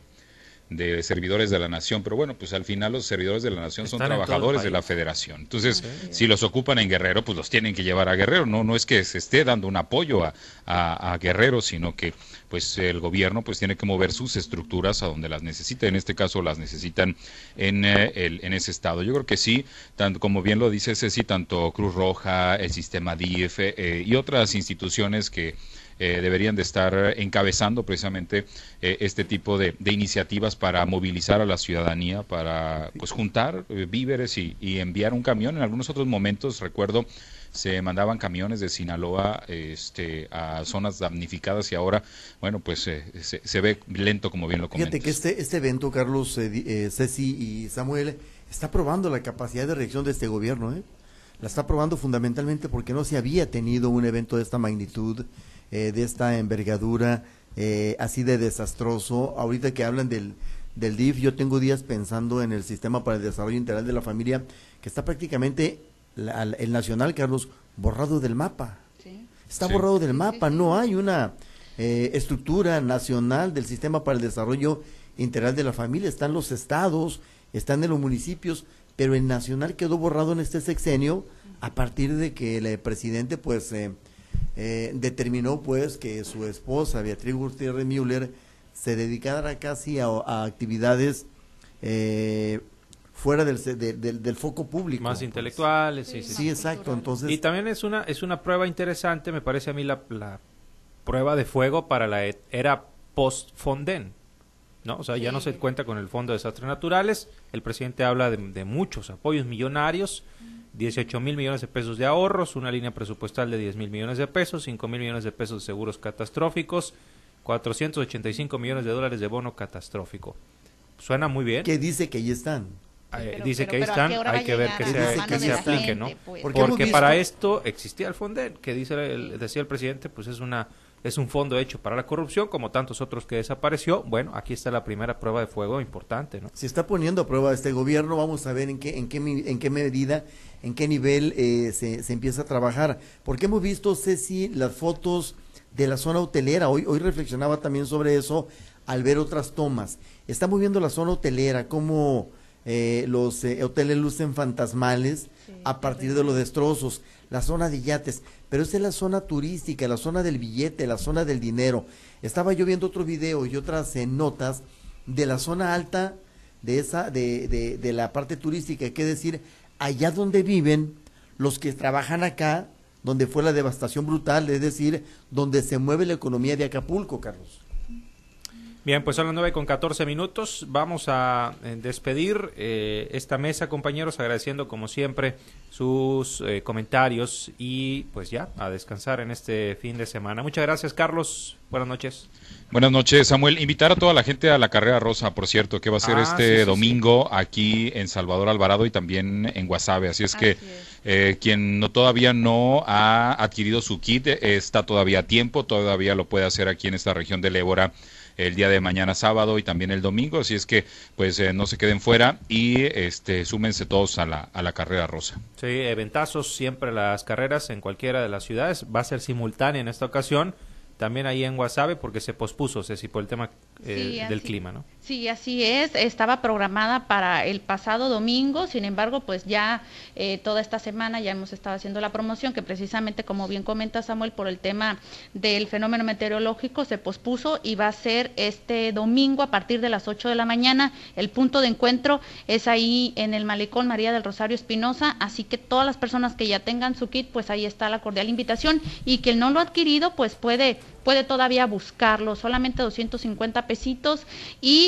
de 0.68 1.00
servidores 1.04 1.50
de 1.50 1.60
la 1.60 1.68
nación, 1.68 2.02
pero 2.02 2.16
bueno, 2.16 2.34
pues 2.36 2.52
al 2.52 2.64
final 2.64 2.92
los 2.92 3.06
servidores 3.06 3.42
de 3.42 3.50
la 3.50 3.60
nación 3.60 3.86
son 3.86 4.00
trabajadores 4.00 4.62
de 4.62 4.70
la 4.70 4.82
federación. 4.82 5.42
Entonces, 5.42 5.84
si 6.10 6.26
los 6.26 6.42
ocupan 6.42 6.78
en 6.78 6.88
Guerrero, 6.88 7.24
pues 7.24 7.36
los 7.36 7.50
tienen 7.50 7.74
que 7.74 7.84
llevar 7.84 8.08
a 8.08 8.16
Guerrero. 8.16 8.46
No, 8.46 8.64
no 8.64 8.74
es 8.74 8.84
que 8.84 9.04
se 9.04 9.18
esté 9.18 9.44
dando 9.44 9.68
un 9.68 9.76
apoyo 9.76 10.24
a, 10.24 10.34
a, 10.66 11.18
Guerrero, 11.18 11.62
sino 11.62 11.94
que 11.94 12.14
pues 12.48 12.78
el 12.78 12.98
gobierno 12.98 13.42
pues 13.42 13.58
tiene 13.58 13.76
que 13.76 13.86
mover 13.86 14.12
sus 14.12 14.34
estructuras 14.34 15.02
a 15.04 15.06
donde 15.06 15.28
las 15.28 15.42
necesita. 15.42 15.86
En 15.86 15.94
este 15.94 16.16
caso 16.16 16.42
las 16.42 16.58
necesitan 16.58 17.16
en, 17.56 17.84
eh, 17.84 18.12
el, 18.16 18.40
en 18.42 18.52
ese 18.52 18.72
estado. 18.72 19.02
Yo 19.04 19.12
creo 19.12 19.26
que 19.26 19.36
sí, 19.36 19.64
tanto 19.94 20.18
como 20.18 20.42
bien 20.42 20.58
lo 20.58 20.68
dice 20.68 20.96
Ceci, 20.96 21.22
tanto 21.22 21.70
Cruz 21.72 21.94
Roja, 21.94 22.56
el 22.56 22.72
sistema 22.72 23.14
DIF 23.14 23.60
eh, 23.60 24.02
y 24.04 24.16
otras 24.16 24.56
instituciones 24.56 25.30
que 25.30 25.54
eh, 25.98 26.20
deberían 26.20 26.56
de 26.56 26.62
estar 26.62 27.14
encabezando 27.16 27.84
precisamente 27.84 28.44
eh, 28.82 28.98
este 29.00 29.24
tipo 29.24 29.56
de, 29.56 29.74
iniciativas 29.86 30.54
para 30.54 30.84
movilizar 30.84 31.40
a 31.40 31.46
la 31.46 31.56
ciudadanía, 31.56 32.22
para 32.22 32.90
pues 32.98 33.12
juntar 33.12 33.64
eh, 33.70 33.86
víveres 33.88 34.36
y, 34.36 34.56
enviar 34.60 35.14
un 35.14 35.22
camión. 35.22 35.56
En 35.56 35.62
algunos 35.62 35.88
otros 35.88 36.06
momentos, 36.06 36.60
recuerdo, 36.60 37.06
se 37.50 37.80
mandaban 37.80 38.18
camiones 38.18 38.60
de 38.60 38.68
Sinaloa 38.68 39.42
este, 39.48 40.28
a 40.30 40.64
zonas 40.66 40.98
damnificadas 40.98 41.72
y 41.72 41.74
ahora, 41.74 42.02
bueno, 42.42 42.60
pues 42.60 42.80
se, 42.80 43.60
ve 43.62 43.78
lento, 43.88 44.30
como 44.30 44.48
bien 44.48 44.60
lo 44.60 44.68
comentas. 44.68 44.92
Fíjate 44.92 45.02
que 45.02 45.10
este, 45.10 45.40
este 45.40 45.56
evento, 45.56 45.90
Carlos, 45.90 46.34
Ceci 46.34 47.24
y 47.24 47.68
Samuel, 47.70 48.18
está 48.50 48.70
probando 48.70 49.08
la 49.08 49.22
capacidad 49.22 49.66
de 49.66 49.74
reacción 49.74 50.04
de 50.04 50.10
este 50.10 50.26
gobierno, 50.26 50.76
¿eh? 50.76 50.82
La 51.40 51.48
está 51.48 51.66
probando 51.66 51.96
fundamentalmente 51.96 52.68
porque 52.68 52.92
no 52.92 53.04
se 53.04 53.16
había 53.16 53.50
tenido 53.50 53.90
un 53.90 54.04
evento 54.04 54.36
de 54.36 54.42
esta 54.42 54.58
magnitud 54.58 55.26
eh, 55.70 55.92
de 55.92 56.02
esta 56.02 56.38
envergadura 56.38 57.24
eh, 57.56 57.96
así 57.98 58.22
de 58.22 58.38
desastroso. 58.38 59.34
Ahorita 59.38 59.74
que 59.74 59.84
hablan 59.84 60.08
del, 60.08 60.34
del 60.76 60.96
DIF, 60.96 61.18
yo 61.18 61.34
tengo 61.34 61.58
días 61.58 61.82
pensando 61.82 62.42
en 62.42 62.52
el 62.52 62.62
Sistema 62.62 63.02
para 63.02 63.16
el 63.16 63.22
Desarrollo 63.22 63.56
Integral 63.56 63.86
de 63.86 63.92
la 63.92 64.02
Familia, 64.02 64.44
que 64.80 64.88
está 64.88 65.04
prácticamente 65.04 65.80
el 66.16 66.72
nacional, 66.72 67.14
Carlos, 67.14 67.48
borrado 67.76 68.20
del 68.20 68.34
mapa. 68.34 68.78
Está 69.48 69.66
borrado 69.68 69.98
del 69.98 70.12
mapa, 70.14 70.50
no 70.50 70.76
hay 70.76 70.94
una 70.94 71.34
eh, 71.78 72.10
estructura 72.14 72.80
nacional 72.80 73.54
del 73.54 73.64
Sistema 73.64 74.02
para 74.02 74.16
el 74.16 74.22
Desarrollo 74.22 74.82
Integral 75.18 75.54
de 75.54 75.64
la 75.64 75.72
Familia. 75.72 76.08
Están 76.08 76.32
los 76.32 76.52
estados, 76.52 77.20
están 77.52 77.84
en 77.84 77.90
los 77.90 78.00
municipios, 78.00 78.64
pero 78.96 79.14
el 79.14 79.26
nacional 79.26 79.76
quedó 79.76 79.98
borrado 79.98 80.32
en 80.32 80.40
este 80.40 80.60
sexenio 80.60 81.24
a 81.60 81.74
partir 81.74 82.14
de 82.14 82.32
que 82.34 82.58
el 82.58 82.78
presidente, 82.78 83.38
pues, 83.38 83.72
eh, 83.72 84.92
determinó 84.94 85.62
pues 85.62 85.98
que 85.98 86.24
su 86.24 86.46
esposa 86.46 87.02
Beatriz 87.02 87.34
Gutiérrez 87.34 87.84
Müller 87.84 88.30
se 88.72 88.96
dedicara 88.96 89.58
casi 89.58 89.98
a, 89.98 90.44
actividades 90.44 91.26
eh, 91.82 92.60
fuera 93.12 93.44
del, 93.44 93.58
del, 94.22 94.36
foco 94.36 94.66
público. 94.66 95.02
Más 95.02 95.22
intelectuales, 95.22 96.08
sí, 96.08 96.22
sí, 96.22 96.48
exacto. 96.48 96.92
Entonces, 96.92 97.30
y 97.30 97.38
también 97.38 97.66
es 97.68 97.84
una, 97.84 98.02
es 98.02 98.22
una 98.22 98.42
prueba 98.42 98.66
interesante, 98.66 99.32
me 99.32 99.40
parece 99.40 99.70
a 99.70 99.72
mí 99.72 99.84
la, 99.84 100.02
la 100.10 100.40
prueba 101.04 101.36
de 101.36 101.44
fuego 101.44 101.88
para 101.88 102.06
la 102.06 102.24
era 102.50 102.84
post-Fonden. 103.14 104.12
¿No? 104.86 104.96
O 104.96 105.04
sea, 105.04 105.16
ya 105.16 105.32
no 105.32 105.40
se 105.40 105.54
cuenta 105.54 105.84
con 105.84 105.98
el 105.98 106.08
Fondo 106.08 106.32
de 106.32 106.36
Desastres 106.36 106.66
Naturales. 106.66 107.28
El 107.52 107.62
presidente 107.62 108.04
habla 108.04 108.30
de, 108.30 108.36
de 108.36 108.64
muchos 108.64 109.10
apoyos 109.10 109.46
millonarios 109.46 110.24
18 110.76 111.20
mil 111.20 111.36
millones 111.36 111.62
de 111.62 111.68
pesos 111.68 111.96
de 111.96 112.04
ahorros, 112.04 112.54
una 112.54 112.70
línea 112.70 112.92
presupuestal 112.92 113.50
de 113.50 113.58
10 113.58 113.76
mil 113.76 113.90
millones 113.90 114.18
de 114.18 114.26
pesos, 114.26 114.64
5 114.64 114.88
mil 114.88 115.00
millones 115.00 115.24
de 115.24 115.32
pesos 115.32 115.62
de 115.62 115.66
seguros 115.66 115.96
catastróficos, 115.96 116.92
485 117.44 118.58
millones 118.58 118.84
de 118.84 118.90
dólares 118.90 119.20
de 119.20 119.26
bono 119.26 119.56
catastrófico. 119.56 120.36
Suena 120.98 121.28
muy 121.28 121.44
bien. 121.44 121.62
¿Qué 121.62 121.78
dice 121.78 122.10
que 122.10 122.18
ahí 122.18 122.30
están? 122.30 122.66
Dice 123.44 123.66
que 123.66 123.76
ahí 123.76 123.82
están, 123.82 124.12
hay 124.26 124.44
que 124.44 124.56
ver 124.56 124.70
que 124.76 124.84
se, 124.84 125.38
se 125.38 125.52
aplique, 125.52 125.94
¿no? 125.94 126.08
Pues. 126.24 126.42
Porque, 126.42 126.88
para 126.88 127.16
esto 127.16 127.62
existía 127.64 128.08
el 128.08 128.14
Fonden, 128.14 128.54
que 128.54 128.74
dice 128.74 128.96
decía 128.96 129.60
el 129.60 129.68
presidente, 129.68 130.08
pues 130.08 130.26
es 130.26 130.40
una 130.40 130.68
es 131.04 131.18
un 131.18 131.28
fondo 131.28 131.56
hecho 131.58 131.80
para 131.80 131.94
la 131.94 132.04
corrupción, 132.04 132.48
como 132.48 132.72
tantos 132.72 133.00
otros 133.00 133.26
que 133.26 133.36
desapareció. 133.36 134.02
Bueno, 134.02 134.32
aquí 134.34 134.52
está 134.52 134.72
la 134.72 134.82
primera 134.82 135.20
prueba 135.20 135.40
de 135.40 135.46
fuego 135.46 135.80
importante, 135.80 136.40
¿no? 136.40 136.50
Se 136.52 136.66
está 136.66 136.86
poniendo 136.88 137.22
a 137.22 137.26
prueba 137.28 137.52
este 137.52 137.70
gobierno, 137.70 138.16
vamos 138.16 138.46
a 138.46 138.52
ver 138.52 138.68
en 138.68 138.78
qué, 138.78 138.98
en 138.98 139.08
qué, 139.08 139.18
en 139.18 139.58
qué 139.60 139.70
medida, 139.70 140.24
en 140.62 140.74
qué 140.74 140.88
nivel 140.88 141.32
eh, 141.36 141.72
se, 141.72 142.02
se, 142.02 142.12
empieza 142.12 142.42
a 142.42 142.44
trabajar. 142.44 142.98
Porque 143.22 143.46
hemos 143.46 143.62
visto, 143.62 143.94
Ceci, 143.94 144.48
las 144.48 144.72
fotos 144.72 145.36
de 145.76 145.86
la 145.86 145.96
zona 145.96 146.18
hotelera. 146.20 146.68
Hoy, 146.68 146.84
hoy 146.86 146.98
reflexionaba 146.98 147.58
también 147.58 147.86
sobre 147.86 148.16
eso 148.16 148.48
al 148.86 149.02
ver 149.04 149.18
otras 149.18 149.52
tomas. 149.52 149.98
Estamos 150.26 150.58
viendo 150.58 150.80
la 150.80 150.90
zona 150.90 151.12
hotelera, 151.12 151.68
cómo 151.68 152.30
eh, 152.66 153.04
los 153.08 153.42
eh, 153.44 153.64
hoteles 153.64 153.96
lucen 153.96 154.34
fantasmales 154.34 155.28
a 155.64 155.80
partir 155.80 156.14
de 156.14 156.24
los 156.24 156.34
destrozos 156.34 157.00
la 157.30 157.42
zona 157.42 157.68
de 157.68 157.82
yates, 157.82 158.22
pero 158.48 158.62
esa 158.62 158.76
es 158.76 158.82
la 158.82 158.92
zona 158.92 159.22
turística, 159.22 159.88
la 159.88 159.96
zona 159.96 160.22
del 160.22 160.38
billete, 160.38 160.86
la 160.86 160.98
zona 160.98 161.24
del 161.24 161.40
dinero. 161.40 161.86
Estaba 162.22 162.52
yo 162.52 162.66
viendo 162.66 162.86
otro 162.86 163.04
video 163.04 163.46
y 163.46 163.56
otras 163.56 163.94
eh, 163.96 164.06
notas 164.06 164.62
de 165.06 165.26
la 165.26 165.38
zona 165.38 165.74
alta 165.74 166.14
de 166.62 166.78
esa, 166.78 167.10
de, 167.10 167.48
de, 167.48 167.78
de 167.78 167.92
la 167.92 168.12
parte 168.12 168.36
turística, 168.36 168.90
que 168.90 169.04
decir, 169.04 169.40
allá 169.78 170.10
donde 170.10 170.42
viven 170.42 170.94
los 171.38 171.58
que 171.58 171.72
trabajan 171.72 172.22
acá, 172.24 172.68
donde 173.02 173.26
fue 173.26 173.42
la 173.42 173.52
devastación 173.52 174.06
brutal, 174.06 174.48
es 174.50 174.60
decir, 174.60 175.04
donde 175.30 175.62
se 175.62 175.78
mueve 175.78 176.06
la 176.06 176.14
economía 176.14 176.56
de 176.56 176.64
Acapulco, 176.64 177.20
Carlos. 177.20 177.60
Bien, 178.86 179.02
pues 179.02 179.16
son 179.16 179.26
las 179.26 179.34
nueve 179.34 179.50
con 179.50 179.66
catorce 179.66 180.06
minutos. 180.06 180.64
Vamos 180.68 181.06
a 181.08 181.56
eh, 181.64 181.76
despedir 181.76 182.52
eh, 182.56 183.08
esta 183.10 183.36
mesa, 183.36 183.68
compañeros, 183.68 184.20
agradeciendo 184.20 184.68
como 184.68 184.86
siempre 184.86 185.34
sus 185.70 186.40
eh, 186.46 186.62
comentarios 186.62 187.50
y 187.58 188.04
pues 188.14 188.30
ya 188.30 188.50
a 188.56 188.70
descansar 188.70 189.18
en 189.18 189.32
este 189.32 189.76
fin 189.82 189.98
de 189.98 190.06
semana. 190.06 190.44
Muchas 190.44 190.62
gracias, 190.62 190.94
Carlos. 190.94 191.56
Buenas 191.68 191.88
noches. 191.88 192.28
Buenas 192.70 192.92
noches, 192.92 193.26
Samuel. 193.26 193.58
Invitar 193.58 193.90
a 193.90 193.96
toda 193.96 194.14
la 194.14 194.22
gente 194.22 194.50
a 194.50 194.56
la 194.56 194.68
carrera 194.68 195.00
rosa, 195.00 195.34
por 195.34 195.48
cierto, 195.48 195.80
que 195.80 195.90
va 195.90 195.96
a 195.96 196.00
ser 196.00 196.18
ah, 196.18 196.22
este 196.22 196.64
domingo 196.64 197.28
aquí 197.34 197.90
en 197.92 198.06
Salvador 198.06 198.48
Alvarado 198.48 198.86
y 198.86 198.92
también 198.92 199.50
en 199.52 199.66
Guasave. 199.66 200.10
Así 200.10 200.22
es 200.22 200.36
que 200.36 200.56
quien 201.40 201.80
no, 201.80 201.90
todavía 201.90 202.32
no 202.32 202.84
ha 202.86 203.32
adquirido 203.32 203.82
su 203.82 204.00
kit 204.00 204.28
está 204.28 204.86
todavía 204.86 205.20
a 205.20 205.22
tiempo, 205.24 205.64
todavía 205.64 206.14
lo 206.14 206.28
puede 206.28 206.46
hacer 206.46 206.68
aquí 206.68 206.86
en 206.86 206.94
esta 206.94 207.14
región 207.14 207.40
del 207.40 207.56
Ébora 207.56 207.92
el 208.36 208.54
día 208.54 208.68
de 208.68 208.80
mañana 208.80 209.14
sábado 209.14 209.58
y 209.58 209.62
también 209.62 209.90
el 209.90 210.02
domingo, 210.02 210.40
así 210.40 210.54
es 210.54 210.66
que 210.66 210.84
pues 211.16 211.38
eh, 211.38 211.52
no 211.52 211.66
se 211.66 211.78
queden 211.78 212.00
fuera 212.00 212.38
y 212.48 212.84
este 212.84 213.44
súmense 213.44 213.86
todos 213.86 214.18
a 214.18 214.26
la, 214.26 214.48
a 214.52 214.62
la 214.62 214.72
carrera 214.72 215.06
rosa. 215.06 215.40
Sí, 215.56 215.66
eventazos 215.66 216.54
siempre 216.54 216.92
las 216.92 217.24
carreras 217.24 217.70
en 217.70 217.80
cualquiera 217.80 218.22
de 218.22 218.28
las 218.28 218.44
ciudades, 218.44 218.86
va 218.94 219.00
a 219.00 219.04
ser 219.04 219.20
simultánea 219.20 219.80
en 219.80 219.88
esta 219.88 220.04
ocasión 220.04 220.54
también 220.96 221.26
ahí 221.26 221.44
en 221.44 221.56
Guasave 221.56 221.96
porque 221.96 222.20
se 222.20 222.32
pospuso, 222.32 222.82
Ceci, 222.82 223.08
por 223.08 223.22
el 223.22 223.28
tema 223.28 223.50
eh, 223.84 224.26
del 224.28 224.42
clima, 224.42 224.72
¿no? 224.72 224.84
Sí, 225.06 225.28
así 225.28 225.62
es. 225.62 225.94
Estaba 225.94 226.42
programada 226.42 227.06
para 227.06 227.44
el 227.44 227.60
pasado 227.60 228.08
domingo, 228.08 228.66
sin 228.66 228.84
embargo, 228.84 229.20
pues 229.20 229.44
ya 229.44 229.82
eh, 230.16 230.38
toda 230.38 230.60
esta 230.60 230.80
semana 230.80 231.20
ya 231.20 231.30
hemos 231.30 231.52
estado 231.52 231.76
haciendo 231.76 232.00
la 232.00 232.10
promoción, 232.10 232.52
que 232.52 232.60
precisamente, 232.60 233.22
como 233.22 233.46
bien 233.46 233.62
comenta 233.62 234.02
Samuel, 234.02 234.32
por 234.32 234.48
el 234.48 234.58
tema 234.58 234.98
del 235.32 235.68
fenómeno 235.68 236.02
meteorológico 236.02 236.84
se 236.84 236.98
pospuso 236.98 237.60
y 237.62 237.76
va 237.76 237.86
a 237.86 237.92
ser 237.92 238.32
este 238.34 238.90
domingo 238.90 239.44
a 239.44 239.52
partir 239.52 239.80
de 239.80 239.90
las 239.90 240.08
8 240.08 240.28
de 240.28 240.34
la 240.34 240.44
mañana. 240.44 240.90
El 241.14 241.30
punto 241.30 241.60
de 241.60 241.68
encuentro 241.68 242.20
es 242.48 242.66
ahí 242.66 243.12
en 243.14 243.32
el 243.32 243.44
Malecón 243.44 243.86
María 243.86 244.10
del 244.10 244.24
Rosario 244.24 244.56
Espinosa, 244.56 245.14
así 245.20 245.44
que 245.44 245.56
todas 245.56 245.86
las 245.86 245.98
personas 245.98 246.34
que 246.34 246.48
ya 246.48 246.58
tengan 246.58 246.96
su 246.96 247.10
kit, 247.10 247.28
pues 247.28 247.48
ahí 247.48 247.64
está 247.64 247.88
la 247.90 248.00
cordial 248.00 248.28
invitación 248.28 248.82
y 249.04 249.18
que 249.18 249.36
no 249.36 249.52
lo 249.52 249.60
ha 249.60 249.62
adquirido, 249.62 250.16
pues 250.16 250.34
puede 250.34 250.80
puede 251.06 251.22
todavía 251.22 251.66
buscarlo, 251.66 252.34
solamente 252.34 252.82
250 252.82 253.68
pesitos 253.68 254.26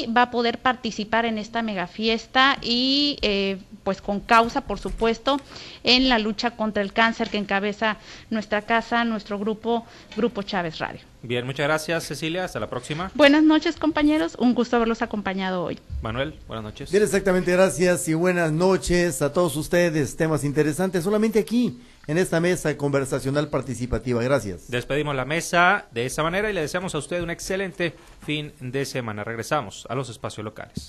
y 0.09 0.13
va 0.13 0.23
a 0.23 0.31
poder 0.31 0.59
participar 0.59 1.25
en 1.25 1.39
esta 1.39 1.63
mega 1.63 1.87
fiesta 1.87 2.59
y 2.63 3.19
eh, 3.23 3.59
pues 3.85 4.01
con 4.01 4.21
causa, 4.21 4.63
por 4.63 4.79
supuesto, 4.79 5.41
en 5.85 6.09
la 6.09 6.19
lucha 6.19 6.53
contra 6.53 6.83
el 6.83 6.93
cáncer 6.93 7.31
que 7.31 7.39
encabeza 7.39 7.97
nuestra 8.31 8.63
casa, 8.63 9.05
nuestro 9.05 9.39
grupo, 9.39 9.87
Grupo 10.17 10.43
Chávez 10.43 10.79
Radio. 10.79 11.01
Bien, 11.23 11.45
muchas 11.45 11.67
gracias 11.67 12.05
Cecilia, 12.05 12.45
hasta 12.45 12.61
la 12.61 12.71
próxima. 12.71 13.11
Buenas 13.15 13.43
noches 13.43 13.77
compañeros, 13.77 14.37
un 14.39 14.55
gusto 14.55 14.77
haberlos 14.77 15.03
acompañado 15.03 15.65
hoy. 15.65 15.79
Manuel, 16.03 16.35
buenas 16.47 16.65
noches. 16.65 16.91
Bien, 16.91 17.03
exactamente, 17.03 17.53
gracias 17.53 18.09
y 18.09 18.15
buenas 18.15 18.53
noches 18.53 19.21
a 19.23 19.33
todos 19.33 19.57
ustedes, 19.57 20.17
temas 20.17 20.45
interesantes 20.45 21.05
solamente 21.05 21.39
aquí 21.39 21.79
en 22.09 22.19
esta 22.19 22.41
mesa 22.41 22.77
conversacional 22.77 23.49
participativa. 23.49 24.23
Gracias. 24.23 24.71
Despedimos 24.71 25.15
la 25.15 25.27
mesa 25.27 25.87
de 25.93 26.07
esa 26.07 26.23
manera 26.23 26.51
y 26.51 26.55
le 26.55 26.63
deseamos 26.63 26.95
a 26.95 26.99
usted 26.99 27.23
un 27.23 27.31
excelente 27.31 27.95
fin 28.25 28.53
de 28.61 28.85
semana. 28.87 29.23
Regresamos 29.23 29.87
a 29.89 29.95
los 29.95 30.09
espacios 30.09 30.45
locales. 30.45 30.87